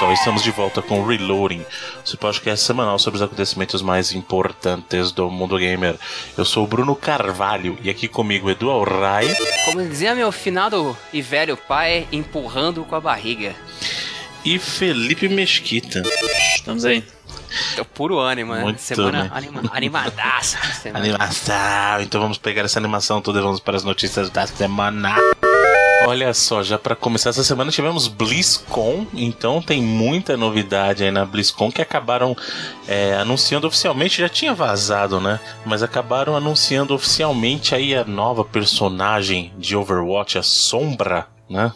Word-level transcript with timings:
pessoal, 0.00 0.12
estamos 0.14 0.42
de 0.42 0.50
volta 0.50 0.80
com 0.80 1.04
Reloading, 1.04 1.62
seu 2.06 2.18
podcast 2.18 2.64
semanal 2.64 2.98
sobre 2.98 3.16
os 3.18 3.22
acontecimentos 3.22 3.82
mais 3.82 4.12
importantes 4.14 5.12
do 5.12 5.30
mundo 5.30 5.58
gamer. 5.58 5.94
Eu 6.38 6.44
sou 6.46 6.64
o 6.64 6.66
Bruno 6.66 6.96
Carvalho 6.96 7.76
e 7.82 7.90
aqui 7.90 8.08
comigo 8.08 8.48
Edu 8.48 8.70
Alray. 8.70 9.28
Como 9.66 9.86
dizia 9.86 10.14
meu 10.14 10.32
finado 10.32 10.96
e 11.12 11.20
velho 11.20 11.54
pai, 11.54 12.08
empurrando 12.10 12.82
com 12.84 12.94
a 12.94 13.00
barriga. 13.00 13.54
E 14.42 14.58
Felipe 14.58 15.28
Mesquita. 15.28 16.02
Estamos 16.56 16.86
aí. 16.86 17.04
É 17.76 17.84
puro 17.84 18.18
ânimo, 18.18 18.54
né? 18.54 18.62
Muito 18.62 18.80
Semana 18.80 19.24
bem. 19.24 19.30
anima, 19.34 19.62
animadaça. 19.70 20.56
semana. 20.80 21.04
Animação, 21.04 22.00
então 22.00 22.20
vamos 22.22 22.38
pegar 22.38 22.62
essa 22.62 22.78
animação 22.78 23.20
toda 23.20 23.38
e 23.38 23.42
vamos 23.42 23.60
para 23.60 23.76
as 23.76 23.84
notícias 23.84 24.30
da 24.30 24.46
semana. 24.46 25.14
Olha 26.06 26.32
só, 26.32 26.62
já 26.62 26.78
para 26.78 26.96
começar 26.96 27.30
essa 27.30 27.44
semana 27.44 27.70
tivemos 27.70 28.08
BlizzCon, 28.08 29.06
então 29.12 29.60
tem 29.60 29.82
muita 29.82 30.36
novidade 30.36 31.04
aí 31.04 31.10
na 31.10 31.24
BlizzCon 31.24 31.70
que 31.70 31.82
acabaram 31.82 32.34
é, 32.88 33.14
anunciando 33.14 33.66
oficialmente, 33.66 34.20
já 34.20 34.28
tinha 34.28 34.54
vazado, 34.54 35.20
né? 35.20 35.38
Mas 35.64 35.82
acabaram 35.82 36.34
anunciando 36.34 36.94
oficialmente 36.94 37.74
aí 37.74 37.94
a 37.94 38.04
nova 38.04 38.44
personagem 38.44 39.52
de 39.58 39.76
Overwatch, 39.76 40.38
a 40.38 40.42
Sombra, 40.42 41.28
né? 41.48 41.72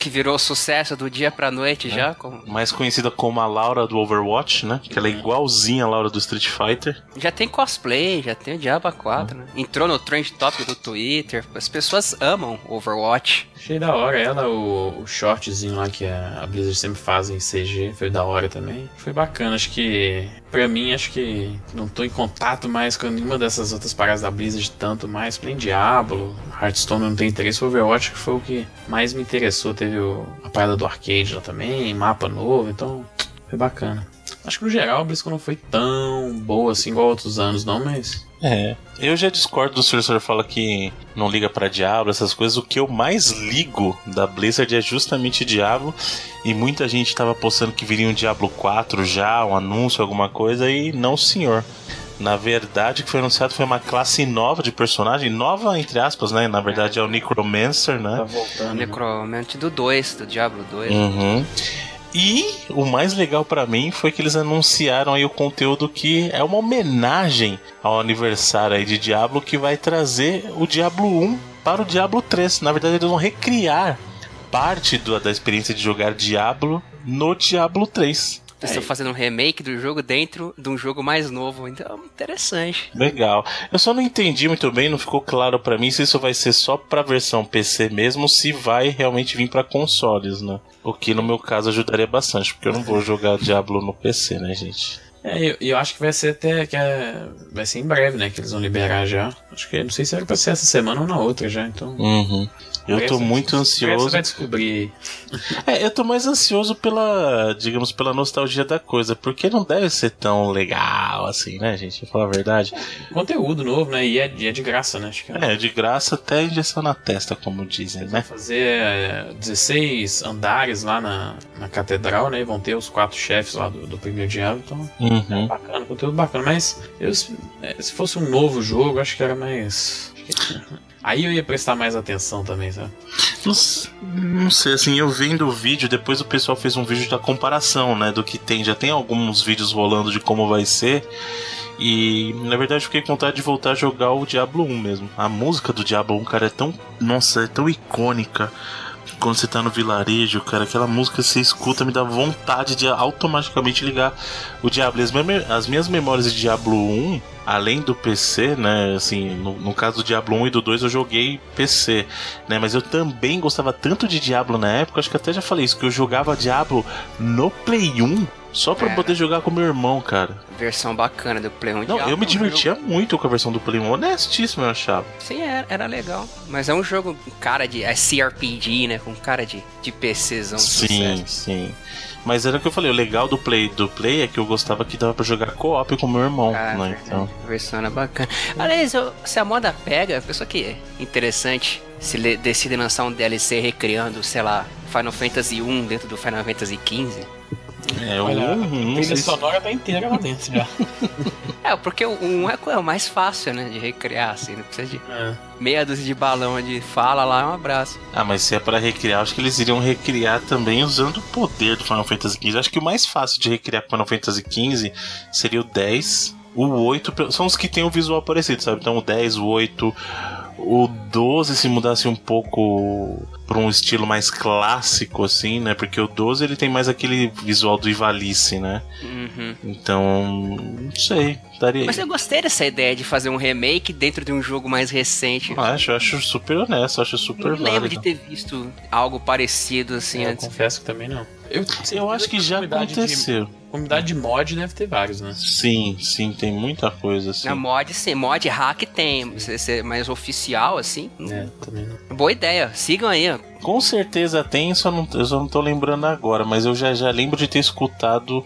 Que 0.00 0.08
virou 0.08 0.38
sucesso 0.38 0.96
do 0.96 1.10
dia 1.10 1.30
pra 1.30 1.50
noite 1.50 1.90
já. 1.90 2.14
com- 2.14 2.40
Mais 2.46 2.72
conhecida 2.72 3.10
como 3.10 3.38
a 3.38 3.46
Laura 3.46 3.86
do 3.86 3.98
Overwatch, 3.98 4.64
né? 4.64 4.80
Que 4.82 4.98
ela 4.98 5.08
é 5.08 5.10
igualzinha 5.10 5.84
a 5.84 5.88
Laura 5.88 6.08
do 6.08 6.18
Street 6.18 6.48
Fighter. 6.48 7.02
Já 7.18 7.30
tem 7.30 7.46
cosplay, 7.46 8.22
já 8.22 8.34
tem 8.34 8.54
o 8.54 8.58
Diaba 8.58 8.90
4, 8.90 9.36
né? 9.36 9.46
Entrou 9.54 9.86
no 9.86 9.98
trend 9.98 10.32
topic 10.32 10.66
do 10.66 10.74
Twitter. 10.74 11.44
As 11.54 11.68
pessoas 11.68 12.16
amam 12.18 12.58
Overwatch. 12.66 13.46
Achei 13.62 13.78
da 13.78 13.94
hora 13.94 14.18
ela, 14.18 14.48
o, 14.48 15.02
o 15.02 15.06
shortzinho 15.06 15.74
lá 15.76 15.86
que 15.90 16.06
a, 16.06 16.40
a 16.42 16.46
Blizzard 16.46 16.74
sempre 16.74 16.98
faz 16.98 17.28
em 17.28 17.36
CG, 17.36 17.92
foi 17.94 18.08
da 18.08 18.24
hora 18.24 18.48
também. 18.48 18.88
Foi 18.96 19.12
bacana, 19.12 19.54
acho 19.54 19.70
que. 19.70 20.26
Pra 20.50 20.66
mim, 20.66 20.94
acho 20.94 21.10
que 21.12 21.54
não 21.74 21.86
tô 21.86 22.02
em 22.02 22.08
contato 22.08 22.70
mais 22.70 22.96
com 22.96 23.08
nenhuma 23.08 23.36
dessas 23.38 23.74
outras 23.74 23.92
paradas 23.92 24.22
da 24.22 24.30
Blizzard 24.30 24.70
tanto 24.78 25.06
mais, 25.06 25.38
nem 25.42 25.56
Diablo, 25.58 26.34
Hearthstone 26.60 27.04
não 27.04 27.14
tem 27.14 27.28
interesse, 27.28 27.62
Overwatch 27.62 28.12
que 28.12 28.18
foi 28.18 28.34
o 28.34 28.40
que 28.40 28.66
mais 28.88 29.12
me 29.12 29.20
interessou. 29.20 29.74
Teve 29.74 29.98
o- 29.98 30.26
a 30.42 30.48
parada 30.48 30.74
do 30.74 30.86
arcade 30.86 31.34
lá 31.34 31.42
também, 31.42 31.92
mapa 31.92 32.28
novo, 32.30 32.70
então 32.70 33.04
foi 33.48 33.58
bacana. 33.58 34.06
Acho 34.44 34.58
que 34.58 34.64
no 34.64 34.70
geral 34.70 35.02
a 35.02 35.04
BlizzCon 35.04 35.30
não 35.30 35.38
foi 35.38 35.56
tão 35.56 36.32
boa 36.38 36.72
assim 36.72 36.90
igual 36.90 37.08
outros 37.08 37.38
anos, 37.38 37.64
não, 37.64 37.84
mas. 37.84 38.24
É, 38.42 38.74
eu 38.98 39.14
já 39.16 39.28
discordo 39.28 39.74
do 39.74 39.82
senhor, 39.82 40.00
o 40.00 40.02
senhor 40.02 40.20
fala 40.20 40.42
que 40.42 40.90
não 41.14 41.28
liga 41.28 41.50
pra 41.50 41.68
Diablo, 41.68 42.10
essas 42.10 42.32
coisas. 42.32 42.56
O 42.56 42.62
que 42.62 42.80
eu 42.80 42.88
mais 42.88 43.30
ligo 43.32 43.98
da 44.06 44.26
Blizzard 44.26 44.74
é 44.74 44.80
justamente 44.80 45.44
Diablo. 45.44 45.94
E 46.42 46.54
muita 46.54 46.88
gente 46.88 47.14
tava 47.14 47.34
postando 47.34 47.72
que 47.72 47.84
viria 47.84 48.08
um 48.08 48.14
Diablo 48.14 48.48
4 48.48 49.04
já, 49.04 49.44
um 49.44 49.54
anúncio, 49.54 50.00
alguma 50.00 50.28
coisa, 50.30 50.70
e 50.70 50.90
não, 50.90 51.18
senhor. 51.18 51.62
Na 52.18 52.36
verdade, 52.36 53.02
o 53.02 53.04
que 53.04 53.10
foi 53.10 53.20
anunciado 53.20 53.52
foi 53.54 53.64
uma 53.64 53.78
classe 53.78 54.24
nova 54.26 54.62
de 54.62 54.72
personagem, 54.72 55.28
nova 55.30 55.78
entre 55.78 55.98
aspas, 55.98 56.32
né? 56.32 56.48
Na 56.48 56.60
verdade 56.60 56.98
é 56.98 57.02
o 57.02 57.08
Necromancer, 57.08 57.96
Tá 57.96 58.02
né? 58.02 58.24
voltando. 58.26 58.68
né? 58.74 58.86
Necromante 58.86 59.58
do 59.58 59.68
2, 59.70 60.14
do 60.16 60.26
Diablo 60.26 60.64
2. 60.70 60.90
Uhum. 60.92 61.44
E 62.14 62.44
o 62.70 62.84
mais 62.84 63.14
legal 63.14 63.44
pra 63.44 63.66
mim 63.66 63.90
foi 63.92 64.10
que 64.10 64.20
eles 64.20 64.34
anunciaram 64.34 65.14
aí 65.14 65.24
o 65.24 65.30
conteúdo 65.30 65.88
que 65.88 66.28
é 66.32 66.42
uma 66.42 66.56
homenagem 66.56 67.58
ao 67.82 68.00
aniversário 68.00 68.76
aí 68.76 68.84
de 68.84 68.98
Diablo 68.98 69.40
que 69.40 69.56
vai 69.56 69.76
trazer 69.76 70.44
o 70.56 70.66
Diablo 70.66 71.06
1 71.06 71.38
para 71.62 71.82
o 71.82 71.84
Diablo 71.84 72.20
3. 72.20 72.62
Na 72.62 72.72
verdade, 72.72 72.96
eles 72.96 73.08
vão 73.08 73.16
recriar 73.16 73.96
parte 74.50 74.98
do- 74.98 75.20
da 75.20 75.30
experiência 75.30 75.72
de 75.72 75.80
jogar 75.80 76.12
Diablo 76.12 76.82
no 77.04 77.34
Diablo 77.36 77.86
3. 77.86 78.42
Eles 78.60 78.70
estão 78.70 78.82
fazendo 78.82 79.10
um 79.10 79.14
remake 79.14 79.62
do 79.62 79.78
jogo 79.78 80.02
dentro 80.02 80.54
de 80.56 80.68
um 80.68 80.76
jogo 80.76 81.02
mais 81.02 81.30
novo. 81.30 81.66
Então, 81.66 81.98
interessante. 82.04 82.90
Legal. 82.94 83.44
Eu 83.72 83.78
só 83.78 83.94
não 83.94 84.02
entendi 84.02 84.46
muito 84.48 84.70
bem, 84.70 84.88
não 84.88 84.98
ficou 84.98 85.20
claro 85.20 85.58
pra 85.58 85.78
mim 85.78 85.90
se 85.90 86.02
isso 86.02 86.18
vai 86.18 86.34
ser 86.34 86.52
só 86.52 86.76
pra 86.76 87.02
versão 87.02 87.44
PC 87.44 87.88
mesmo, 87.88 88.22
ou 88.22 88.28
se 88.28 88.52
vai 88.52 88.88
realmente 88.88 89.36
vir 89.36 89.48
pra 89.48 89.64
consoles, 89.64 90.42
né? 90.42 90.60
O 90.82 90.92
que 90.92 91.14
no 91.14 91.22
meu 91.22 91.38
caso 91.38 91.68
ajudaria 91.70 92.06
bastante, 92.06 92.54
porque 92.54 92.68
eu 92.68 92.72
não 92.72 92.82
vou 92.82 93.00
jogar 93.02 93.38
Diablo 93.38 93.80
no 93.80 93.94
PC, 93.94 94.38
né, 94.38 94.54
gente? 94.54 95.00
É, 95.22 95.38
eu, 95.38 95.56
eu 95.60 95.76
acho 95.76 95.94
que 95.94 96.00
vai 96.00 96.12
ser 96.12 96.30
até 96.30 96.66
que 96.66 96.76
é, 96.76 97.26
vai 97.52 97.66
ser 97.66 97.80
em 97.80 97.86
breve, 97.86 98.16
né, 98.16 98.30
que 98.30 98.40
eles 98.40 98.52
vão 98.52 98.60
liberar 98.60 99.06
já. 99.06 99.34
Acho 99.52 99.68
que 99.68 99.82
não 99.82 99.90
sei 99.90 100.04
se 100.04 100.14
era 100.14 100.24
pra 100.24 100.36
ser 100.36 100.50
essa 100.50 100.64
semana 100.64 101.02
ou 101.02 101.06
na 101.06 101.18
outra 101.18 101.48
já, 101.48 101.66
então. 101.66 101.94
Uhum. 101.98 102.48
Eu 102.88 103.06
tô 103.06 103.20
muito 103.20 103.56
ansioso. 103.56 104.04
Você 104.04 104.10
vai 104.10 104.22
descobrir. 104.22 104.92
É, 105.64 105.84
eu 105.84 105.90
tô 105.90 106.02
mais 106.02 106.26
ansioso 106.26 106.74
pela, 106.74 107.54
digamos, 107.54 107.92
pela 107.92 108.12
nostalgia 108.12 108.64
da 108.64 108.78
coisa, 108.80 109.14
porque 109.14 109.48
não 109.48 109.62
deve 109.62 109.88
ser 109.88 110.10
tão 110.10 110.50
legal 110.50 111.26
assim, 111.26 111.58
né, 111.58 111.76
gente? 111.76 112.00
Pra 112.00 112.08
falar 112.08 112.24
a 112.24 112.28
verdade. 112.28 112.72
Conteúdo 113.12 113.62
novo, 113.62 113.92
né? 113.92 114.04
E 114.04 114.18
é, 114.18 114.24
é 114.24 114.52
de 114.52 114.62
graça, 114.62 114.98
né? 114.98 115.08
Acho 115.08 115.24
que 115.24 115.32
É, 115.32 115.54
de 115.54 115.68
graça 115.68 116.16
até 116.16 116.42
injeção 116.42 116.82
na 116.82 116.94
testa, 116.94 117.36
como 117.36 117.64
dizem, 117.64 118.08
né? 118.08 118.22
fazer 118.22 118.56
é, 118.56 119.32
16 119.38 120.24
andares 120.24 120.82
lá 120.82 121.00
na, 121.00 121.36
na 121.58 121.68
catedral, 121.68 122.28
né? 122.28 122.40
E 122.40 122.44
vão 122.44 122.58
ter 122.58 122.74
os 122.74 122.88
quatro 122.88 123.16
chefes 123.16 123.54
lá 123.54 123.68
do, 123.68 123.86
do 123.86 123.98
primeiro 123.98 124.28
diabo, 124.28 124.62
então. 124.64 124.90
Uhum. 124.98 125.46
Bacana, 125.46 125.84
conteúdo 125.84 126.16
bacana. 126.16 126.44
Mas 126.44 126.80
eu, 126.98 127.12
é, 127.62 127.80
se 127.80 127.92
fosse 127.92 128.18
um 128.18 128.28
novo 128.28 128.60
jogo, 128.62 128.98
acho 128.98 129.16
que 129.16 129.22
era 129.22 129.34
mais. 129.34 130.12
Aí 131.02 131.24
eu 131.24 131.32
ia 131.32 131.42
prestar 131.42 131.74
mais 131.74 131.96
atenção 131.96 132.44
também, 132.44 132.70
sabe? 132.70 132.90
Não, 133.44 133.54
não 134.42 134.50
sei, 134.50 134.74
assim, 134.74 134.98
eu 134.98 135.08
vendo 135.08 135.48
o 135.48 135.50
vídeo, 135.50 135.88
depois 135.88 136.20
o 136.20 136.24
pessoal 136.24 136.56
fez 136.56 136.76
um 136.76 136.84
vídeo 136.84 137.08
da 137.08 137.18
comparação, 137.18 137.96
né, 137.96 138.12
do 138.12 138.22
que 138.22 138.36
tem. 138.36 138.62
Já 138.62 138.74
tem 138.74 138.90
alguns 138.90 139.42
vídeos 139.42 139.72
rolando 139.72 140.12
de 140.12 140.20
como 140.20 140.48
vai 140.48 140.66
ser. 140.66 141.08
E 141.78 142.34
na 142.44 142.58
verdade 142.58 142.84
fiquei 142.84 143.00
com 143.00 143.14
vontade 143.14 143.36
de 143.36 143.42
voltar 143.42 143.70
a 143.70 143.74
jogar 143.74 144.12
o 144.12 144.26
Diablo 144.26 144.64
1 144.64 144.78
mesmo. 144.78 145.10
A 145.16 145.30
música 145.30 145.72
do 145.72 145.82
Diablo 145.82 146.14
1, 146.18 146.24
cara, 146.24 146.46
é 146.46 146.50
tão. 146.50 146.74
Nossa, 147.00 147.44
é 147.44 147.46
tão 147.46 147.66
icônica. 147.70 148.52
Quando 149.18 149.36
você 149.36 149.46
tá 149.46 149.62
no 149.62 149.70
vilarejo, 149.70 150.40
cara, 150.40 150.64
aquela 150.64 150.86
música 150.86 151.16
que 151.16 151.22
você 151.22 151.40
escuta 151.40 151.84
me 151.84 151.92
dá 151.92 152.02
vontade 152.02 152.76
de 152.76 152.86
automaticamente 152.86 153.84
ligar 153.84 154.14
o 154.62 154.70
Diablo. 154.70 155.02
As, 155.02 155.12
as 155.50 155.66
minhas 155.66 155.88
memórias 155.88 156.32
de 156.32 156.40
Diablo 156.40 156.74
1, 156.76 157.20
além 157.44 157.80
do 157.80 157.94
PC, 157.94 158.56
né? 158.56 158.94
Assim, 158.94 159.30
no, 159.30 159.54
no 159.58 159.74
caso 159.74 159.98
do 159.98 160.04
Diablo 160.04 160.36
1 160.36 160.46
e 160.46 160.50
do 160.50 160.62
2 160.62 160.82
eu 160.82 160.88
joguei 160.88 161.40
PC, 161.56 162.06
né? 162.48 162.58
Mas 162.58 162.74
eu 162.74 162.82
também 162.82 163.40
gostava 163.40 163.72
tanto 163.72 164.06
de 164.06 164.20
Diablo 164.20 164.56
na 164.56 164.70
época, 164.70 165.00
acho 165.00 165.10
que 165.10 165.16
até 165.16 165.32
já 165.32 165.42
falei 165.42 165.64
isso, 165.64 165.76
que 165.76 165.84
eu 165.84 165.90
jogava 165.90 166.36
Diablo 166.36 166.84
no 167.18 167.50
Play 167.50 168.00
1 168.00 168.39
só 168.52 168.74
pra 168.74 168.90
É. 168.90 168.94
poder 168.94 169.14
jogar 169.14 169.40
com 169.40 169.50
meu 169.50 169.64
irmão, 169.64 170.00
cara. 170.00 170.36
Versão 170.58 170.94
bacana 170.94 171.40
do 171.40 171.50
Play 171.50 171.74
1. 171.74 171.84
Não, 171.84 171.98
eu 172.08 172.16
me 172.16 172.24
é 172.24 172.28
divertia 172.28 172.74
muito 172.74 173.16
com 173.18 173.26
a 173.26 173.30
versão 173.30 173.50
do 173.52 173.60
Play 173.60 173.80
1, 173.80 173.90
honestíssimo 173.90 174.64
eu 174.64 174.70
achava. 174.70 175.04
jogo- 175.04 175.20
Sim, 175.20 175.42
era, 175.42 175.66
era 175.68 175.86
legal. 175.86 176.26
Mas 176.48 176.68
é 176.68 176.74
um 176.74 176.82
jogo 176.82 177.14
com 177.14 177.30
cara 177.32 177.66
de. 177.66 177.82
É 177.84 177.94
CRPG, 177.94 178.88
né? 178.88 178.98
Com 178.98 179.14
cara 179.14 179.44
de, 179.46 179.62
de 179.82 179.92
PCzão 179.92 180.58
Sim, 180.58 180.86
sucesso. 181.16 181.24
sim. 181.44 181.74
Mas 182.24 182.44
era 182.44 182.58
o 182.58 182.60
que 182.60 182.68
eu 182.68 182.72
falei, 182.72 182.90
o 182.90 182.94
legal 182.94 183.26
do 183.26 183.38
Play 183.38 183.70
do 183.70 183.88
Play 183.88 184.20
é 184.22 184.26
que 184.26 184.36
eu 184.38 184.44
gostava 184.44 184.84
que 184.84 184.96
dava 184.98 185.14
pra 185.14 185.24
jogar 185.24 185.52
co-op 185.52 185.96
com 185.96 186.06
meu 186.06 186.20
irmão, 186.20 186.54
Ah, 186.54 186.74
né? 186.74 186.98
Então. 187.06 187.26
Versão 187.48 187.78
era 187.78 187.88
bacana. 187.88 188.28
Aliás, 188.58 188.92
eu- 188.92 189.10
se 189.24 189.38
a 189.38 189.44
moda 189.44 189.74
pega, 189.86 190.20
pessoa 190.20 190.46
que 190.46 190.64
é 190.64 190.76
interessante, 191.02 191.82
se 191.98 192.18
decide 192.36 192.76
lançar 192.76 193.04
um 193.04 193.12
DLC 193.12 193.58
recriando, 193.60 194.22
sei 194.22 194.42
lá, 194.42 194.66
Final 194.92 195.12
Fantasy 195.12 195.62
1 195.62 195.86
dentro 195.86 196.08
do 196.08 196.16
Final 196.18 196.44
Fantasy 196.44 196.76
15. 196.76 197.26
É, 198.00 198.20
o 198.20 198.26
Olha, 198.26 198.40
um, 198.40 198.62
a 198.62 198.66
trilha 198.68 199.04
sei 199.04 199.16
se- 199.16 199.22
sonora 199.22 199.60
tá 199.60 199.70
inteira 199.70 200.08
lá 200.08 200.16
dentro 200.16 200.52
já. 200.52 200.66
É, 201.62 201.76
porque 201.76 202.06
o 202.06 202.12
1 202.24 202.48
é 202.50 202.58
é 202.68 202.78
o 202.78 202.82
mais 202.82 203.06
fácil, 203.06 203.52
né? 203.52 203.68
De 203.68 203.78
recriar, 203.78 204.30
assim. 204.30 204.56
Não 204.56 204.62
precisa 204.62 204.88
de 204.88 205.00
É. 205.12 205.34
meia 205.60 205.84
dúzia 205.84 206.04
de 206.06 206.14
balão 206.14 206.60
de 206.60 206.80
fala 206.80 207.22
lá, 207.22 207.50
um 207.50 207.52
abraço. 207.52 208.00
Ah, 208.14 208.24
mas 208.24 208.40
se 208.40 208.54
é 208.54 208.58
pra 208.58 208.78
recriar, 208.78 209.20
acho 209.20 209.34
que 209.34 209.42
eles 209.42 209.58
iriam 209.58 209.78
recriar 209.78 210.40
também 210.40 210.82
usando 210.82 211.18
o 211.18 211.22
poder 211.22 211.76
do 211.76 211.84
Final 211.84 212.02
Fantasy 212.02 212.38
XV. 212.42 212.58
Acho 212.58 212.70
que 212.70 212.78
o 212.78 212.82
mais 212.82 213.04
fácil 213.04 213.38
de 213.42 213.50
recriar 213.50 213.82
pro 213.82 213.90
Final 213.90 214.06
Fantasy 214.06 214.42
XV 214.50 214.92
seria 215.30 215.60
o 215.60 215.64
10. 215.64 216.34
O 216.54 216.66
8 216.66 217.30
são 217.30 217.44
os 217.44 217.56
que 217.58 217.68
tem 217.68 217.84
o 217.84 217.90
visual 217.90 218.22
parecido, 218.22 218.62
sabe? 218.62 218.78
Então 218.80 218.96
o 218.96 219.02
10, 219.02 219.36
o 219.36 219.44
8, 219.46 219.94
o 220.60 220.88
12 221.10 221.56
se 221.56 221.68
mudasse 221.68 222.06
um 222.06 222.14
pouco 222.14 223.26
pra 223.46 223.58
um 223.58 223.68
estilo 223.68 224.06
mais 224.06 224.30
clássico, 224.30 225.24
assim, 225.24 225.58
né? 225.60 225.74
Porque 225.74 226.00
o 226.00 226.06
12 226.06 226.44
ele 226.44 226.54
tem 226.56 226.68
mais 226.68 226.88
aquele 226.88 227.28
visual 227.42 227.76
do 227.78 227.88
Ivalice, 227.88 228.58
né? 228.60 228.82
Uhum. 229.02 229.54
Então, 229.64 230.56
não 230.80 230.94
sei, 230.94 231.38
daria. 231.60 231.84
Mas 231.86 231.98
eu 231.98 232.06
gostei 232.06 232.42
dessa 232.42 232.64
ideia 232.64 232.94
de 232.94 233.02
fazer 233.02 233.28
um 233.30 233.36
remake 233.36 233.92
dentro 233.92 234.24
de 234.24 234.32
um 234.32 234.42
jogo 234.42 234.68
mais 234.68 234.90
recente. 234.90 235.52
Acho, 235.56 235.92
acho 235.92 236.20
super 236.20 236.56
honesto, 236.58 237.00
acho 237.00 237.18
super 237.18 237.46
Eu 237.52 237.56
não 237.56 237.64
lembro 237.64 237.88
de 237.88 238.00
ter 238.00 238.14
visto 238.28 238.70
algo 238.90 239.18
parecido 239.18 239.94
assim 239.94 240.22
Eu 240.24 240.30
antes. 240.30 240.46
confesso 240.46 240.80
que 240.80 240.86
também 240.86 241.08
não. 241.08 241.26
Eu, 241.50 241.64
Eu 241.90 242.10
acho 242.10 242.28
que 242.28 242.38
já 242.38 242.56
comunidade 242.56 242.94
de- 242.94 243.00
aconteceu. 243.00 243.48
Comunidade 243.70 244.08
de 244.08 244.14
mod 244.16 244.56
deve 244.56 244.74
ter 244.74 244.86
vários, 244.86 245.20
né? 245.20 245.32
Sim, 245.36 245.96
sim, 246.00 246.32
tem 246.32 246.52
muita 246.52 246.90
coisa 246.90 247.30
assim. 247.30 247.48
Na 247.48 247.54
mod, 247.54 247.94
sim, 247.94 248.14
mod 248.16 248.48
hack 248.48 248.82
tem, 248.92 249.32
mas 249.84 250.08
oficial, 250.08 250.76
assim, 250.76 251.08
É, 251.30 251.46
também 251.64 251.86
não. 251.86 252.16
boa 252.16 252.32
ideia. 252.32 252.72
Sigam 252.74 253.08
aí. 253.08 253.38
Com 253.62 253.80
certeza 253.80 254.42
tem, 254.42 254.74
só 254.74 254.90
não, 254.90 255.06
eu 255.14 255.24
só 255.24 255.38
não 255.38 255.46
tô 255.46 255.60
lembrando 255.60 256.04
agora, 256.06 256.44
mas 256.44 256.64
eu 256.64 256.74
já, 256.74 256.92
já 256.94 257.10
lembro 257.10 257.36
de 257.36 257.46
ter 257.46 257.58
escutado 257.60 258.44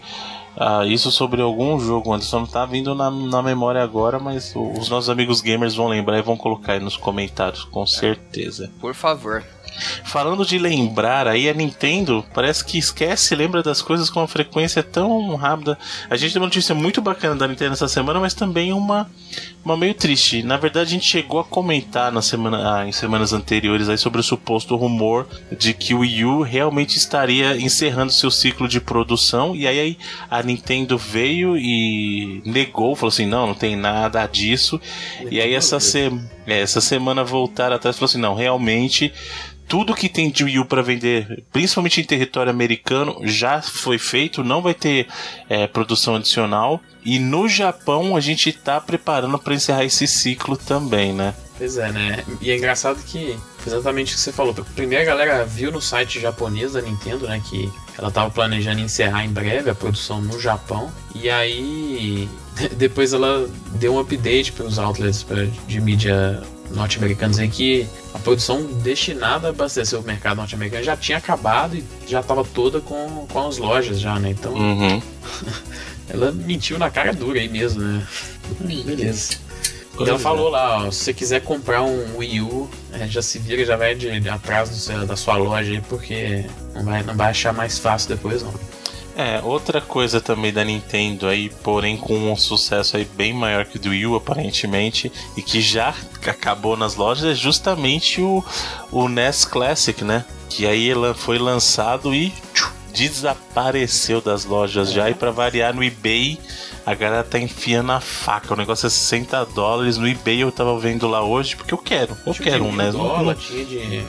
ah, 0.57 0.85
isso 0.85 1.11
sobre 1.11 1.41
algum 1.41 1.79
jogo 1.79 2.13
antes. 2.13 2.27
Só 2.27 2.39
não 2.39 2.47
tá 2.47 2.65
vindo 2.65 2.93
na, 2.95 3.09
na 3.11 3.41
memória 3.41 3.81
agora, 3.83 4.19
mas 4.19 4.55
o- 4.55 4.71
os 4.79 4.89
nossos 4.89 5.09
amigos 5.09 5.41
gamers 5.41 5.75
vão 5.75 5.87
lembrar 5.87 6.17
e 6.19 6.21
vão 6.21 6.37
colocar 6.37 6.73
aí 6.73 6.79
nos 6.79 6.97
comentários, 6.97 7.63
com 7.65 7.85
certeza. 7.85 8.71
Por 8.79 8.93
favor. 8.93 9.43
Falando 10.05 10.45
de 10.45 10.57
lembrar, 10.57 11.27
aí 11.27 11.49
a 11.49 11.53
Nintendo 11.53 12.23
parece 12.33 12.63
que 12.63 12.77
esquece, 12.77 13.35
lembra 13.35 13.61
das 13.61 13.81
coisas 13.81 14.09
com 14.09 14.21
uma 14.21 14.27
frequência 14.27 14.81
tão 14.81 15.35
rápida. 15.35 15.77
A 16.09 16.15
gente 16.15 16.31
tem 16.31 16.41
uma 16.41 16.47
notícia 16.47 16.73
muito 16.73 17.01
bacana 17.01 17.35
da 17.35 17.45
Nintendo 17.47 17.73
essa 17.73 17.87
semana, 17.89 18.17
mas 18.21 18.33
também 18.33 18.71
uma, 18.71 19.09
uma 19.65 19.75
meio 19.75 19.93
triste. 19.93 20.43
Na 20.43 20.55
verdade, 20.55 20.87
a 20.87 20.91
gente 20.91 21.05
chegou 21.05 21.41
a 21.41 21.43
comentar 21.43 22.09
na 22.09 22.21
semana, 22.21 22.73
ah, 22.79 22.87
em 22.87 22.93
semanas 22.93 23.33
anteriores 23.33 23.89
aí 23.89 23.97
sobre 23.97 24.21
o 24.21 24.23
suposto 24.23 24.77
rumor 24.77 25.27
de 25.57 25.73
que 25.73 25.93
o 25.93 25.99
Wii 25.99 26.23
U 26.23 26.41
realmente 26.41 26.95
estaria 26.97 27.57
encerrando 27.57 28.13
seu 28.13 28.31
ciclo 28.31 28.69
de 28.69 28.79
produção. 28.79 29.53
E 29.57 29.67
aí 29.67 29.97
a 30.31 30.41
Nintendo 30.45 30.97
veio 30.97 31.57
e 31.57 32.41
negou, 32.45 32.95
falou 32.95 33.09
assim: 33.09 33.25
não, 33.25 33.47
não 33.47 33.53
tem 33.55 33.75
nada 33.75 34.25
disso. 34.27 34.79
E 35.29 35.41
aí 35.41 35.53
essa, 35.53 35.79
se- 35.79 36.11
é, 36.47 36.61
essa 36.61 36.79
semana 36.79 37.23
voltaram 37.23 37.75
atrás 37.75 37.95
e 37.95 37.99
falou 37.99 38.09
assim: 38.09 38.19
não, 38.19 38.35
realmente 38.35 39.11
tudo 39.67 39.95
que 39.95 40.07
tem 40.07 40.29
de 40.29 40.43
Wii 40.43 40.59
U 40.59 40.65
para 40.65 40.83
vender, 40.83 41.43
principalmente 41.51 41.99
em 41.99 42.03
território 42.03 42.51
americano, 42.51 43.17
já 43.23 43.63
foi 43.63 43.97
feito, 43.97 44.43
não 44.43 44.61
vai 44.61 44.75
ter 44.75 45.07
é, 45.49 45.65
produção 45.65 46.15
adicional. 46.15 46.79
E 47.03 47.17
no 47.17 47.47
Japão 47.49 48.15
a 48.15 48.19
gente 48.19 48.51
tá 48.53 48.79
preparando 48.79 49.37
para 49.39 49.55
encerrar 49.55 49.83
esse 49.83 50.07
ciclo 50.07 50.55
também, 50.55 51.13
né? 51.13 51.33
Pois 51.57 51.77
é, 51.77 51.91
né? 51.91 52.23
E 52.41 52.51
é 52.51 52.57
engraçado 52.57 53.01
que 53.05 53.35
exatamente 53.65 54.11
o 54.13 54.15
que 54.15 54.21
você 54.21 54.31
falou. 54.31 54.53
Primeiro 54.75 55.03
a 55.03 55.07
galera 55.07 55.45
viu 55.45 55.71
no 55.71 55.81
site 55.81 56.19
japonês 56.19 56.73
da 56.73 56.81
Nintendo, 56.81 57.27
né, 57.27 57.41
que 57.49 57.67
ela 57.97 58.11
tava 58.11 58.29
planejando 58.29 58.79
encerrar 58.81 59.23
em 59.25 59.29
breve 59.29 59.69
a 59.69 59.75
produção 59.75 60.21
no 60.21 60.39
Japão. 60.39 60.91
E 61.13 61.29
aí 61.29 62.29
depois 62.77 63.13
ela 63.13 63.47
deu 63.75 63.95
um 63.95 63.99
update 63.99 64.51
para 64.51 64.65
os 64.65 64.77
outlets 64.79 65.23
pra- 65.23 65.45
de 65.67 65.81
mídia 65.81 66.41
norte-americanos 66.71 67.37
aí 67.39 67.47
que 67.47 67.87
a 68.13 68.19
produção 68.19 68.63
destinada 68.81 69.47
a 69.47 69.49
abastecer 69.51 69.99
o 69.99 70.03
mercado 70.03 70.37
norte-americano 70.37 70.83
já 70.83 70.97
tinha 70.97 71.17
acabado 71.17 71.75
e 71.75 71.83
já 72.07 72.19
estava 72.21 72.43
toda 72.43 72.81
com, 72.81 73.27
com 73.31 73.47
as 73.47 73.57
lojas 73.57 73.99
já, 73.99 74.19
né? 74.19 74.29
Então 74.31 74.53
Uhum. 74.53 75.01
ela 76.09 76.31
mentiu 76.31 76.77
na 76.79 76.89
cara 76.89 77.13
dura 77.13 77.39
aí 77.39 77.47
mesmo, 77.49 77.81
né? 77.81 78.05
Beleza. 78.59 79.37
Pois 79.95 80.09
ela 80.09 80.19
falou 80.19 80.49
lá, 80.49 80.85
ó, 80.85 80.91
se 80.91 80.99
você 81.05 81.13
quiser 81.13 81.41
comprar 81.41 81.81
um 81.81 82.17
Wii 82.17 82.41
U, 82.41 82.69
é, 82.91 83.07
já 83.07 83.21
se 83.21 83.39
vira, 83.39 83.63
já 83.65 83.77
vai 83.77 83.95
de, 83.95 84.19
de 84.19 84.29
atrás 84.29 84.69
seu- 84.69 85.05
da 85.05 85.15
sua 85.15 85.37
loja 85.37 85.71
aí, 85.71 85.81
porque 85.81 86.45
não 86.73 86.83
vai, 86.83 87.01
não 87.03 87.15
vai 87.15 87.29
achar 87.29 87.53
mais 87.53 87.79
fácil 87.79 88.09
depois, 88.09 88.43
não. 88.43 88.53
É, 89.17 89.39
outra 89.41 89.79
coisa 89.79 90.19
também 90.19 90.51
da 90.51 90.61
Nintendo 90.65 91.27
aí, 91.27 91.49
porém 91.63 91.95
com 91.95 92.29
um 92.29 92.35
sucesso 92.35 92.97
aí 92.97 93.05
bem 93.15 93.33
maior 93.33 93.63
que 93.63 93.77
o 93.77 93.79
do 93.79 93.89
Wii 93.91 94.05
U, 94.07 94.15
aparentemente, 94.17 95.09
e 95.37 95.41
que 95.41 95.61
já 95.61 95.93
acabou 96.27 96.75
nas 96.75 96.95
lojas, 96.95 97.23
é 97.31 97.33
justamente 97.33 98.19
o, 98.19 98.43
o 98.91 99.07
NES 99.07 99.45
Classic, 99.45 100.03
né? 100.03 100.25
Que 100.49 100.67
aí 100.67 100.89
ela 100.89 101.13
foi 101.13 101.37
lançado 101.37 102.13
e 102.13 102.33
tchu, 102.53 102.69
desapareceu 102.93 104.19
das 104.19 104.43
lojas 104.43 104.91
já, 104.91 105.09
e 105.09 105.13
pra 105.13 105.31
variar 105.31 105.73
no 105.73 105.81
eBay, 105.83 106.37
a 106.85 106.93
galera 106.93 107.23
tá 107.23 107.39
enfiando 107.39 107.91
a 107.91 107.99
faca. 107.99 108.53
O 108.53 108.57
negócio 108.57 108.85
é 108.87 108.89
60 108.89 109.45
dólares 109.47 109.97
no 109.97 110.07
eBay, 110.07 110.43
eu 110.43 110.51
tava 110.51 110.77
vendo 110.79 111.07
lá 111.07 111.23
hoje, 111.23 111.55
porque 111.55 111.73
eu 111.73 111.77
quero, 111.77 112.15
eu 112.25 112.33
Tinha 112.33 112.51
quero 112.51 112.63
um 112.65 112.71
NES. 112.75 112.93
dólar, 112.93 113.35
tinha 113.35 113.65
de... 113.65 113.77
É, 113.79 114.05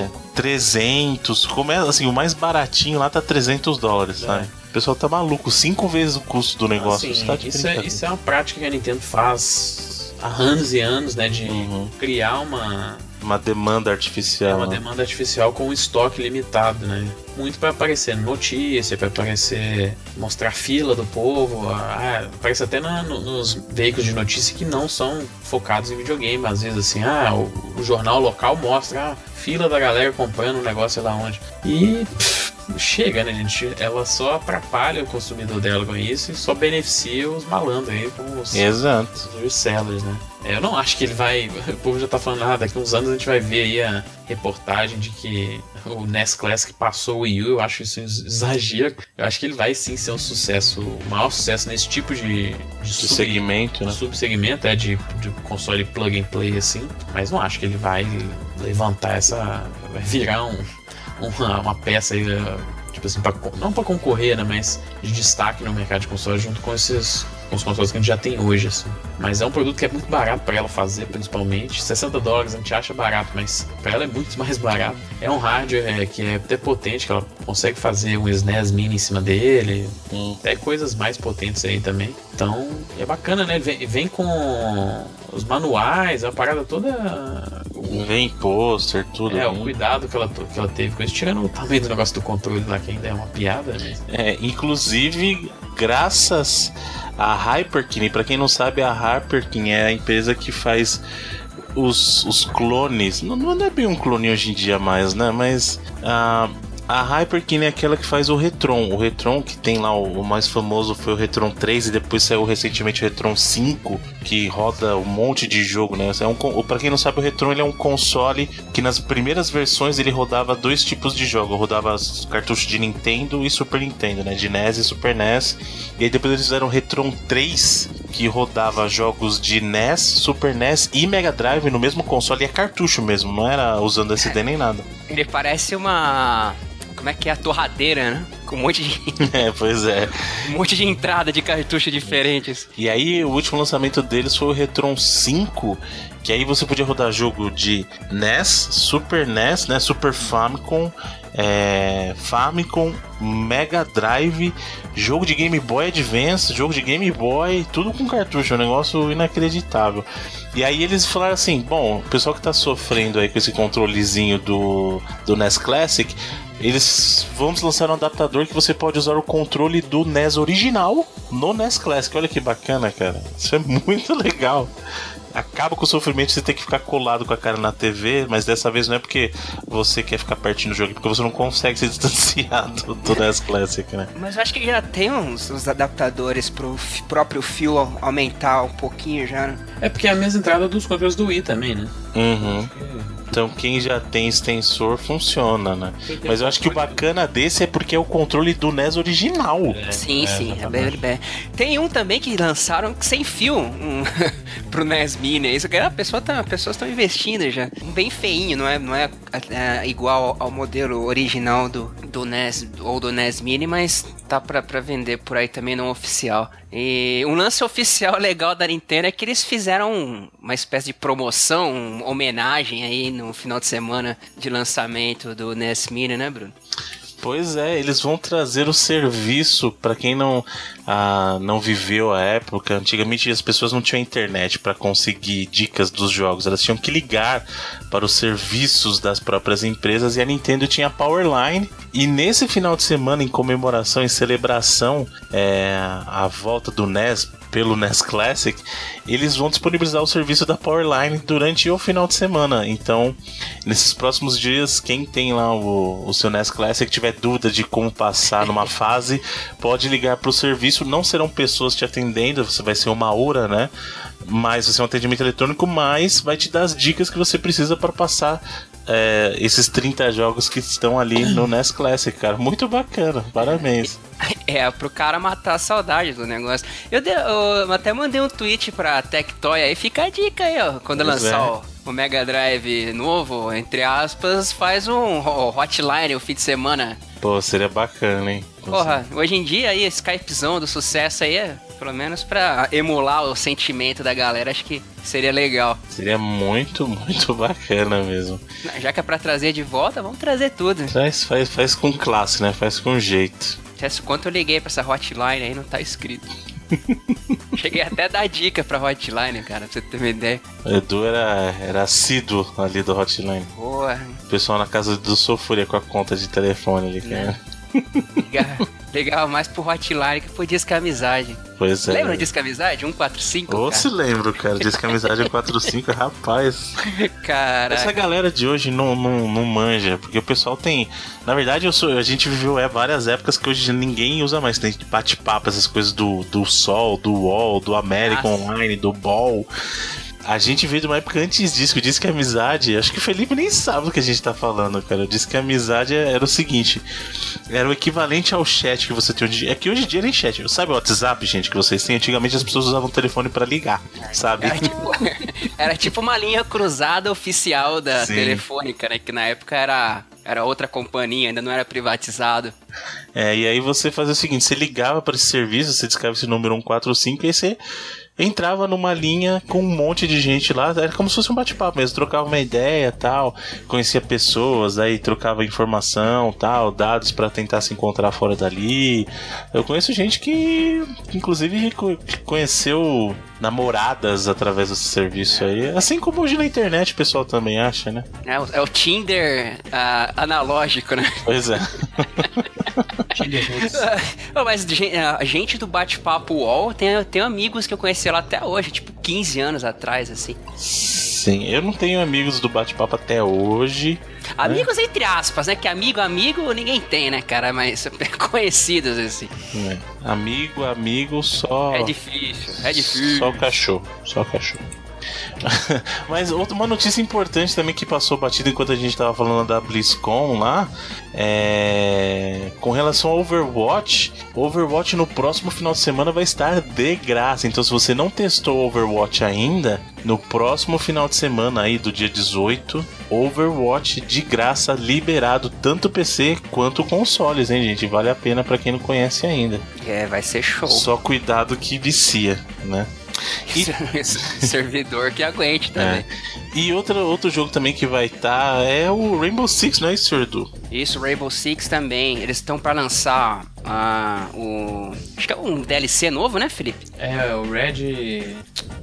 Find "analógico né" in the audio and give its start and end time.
390.16-391.12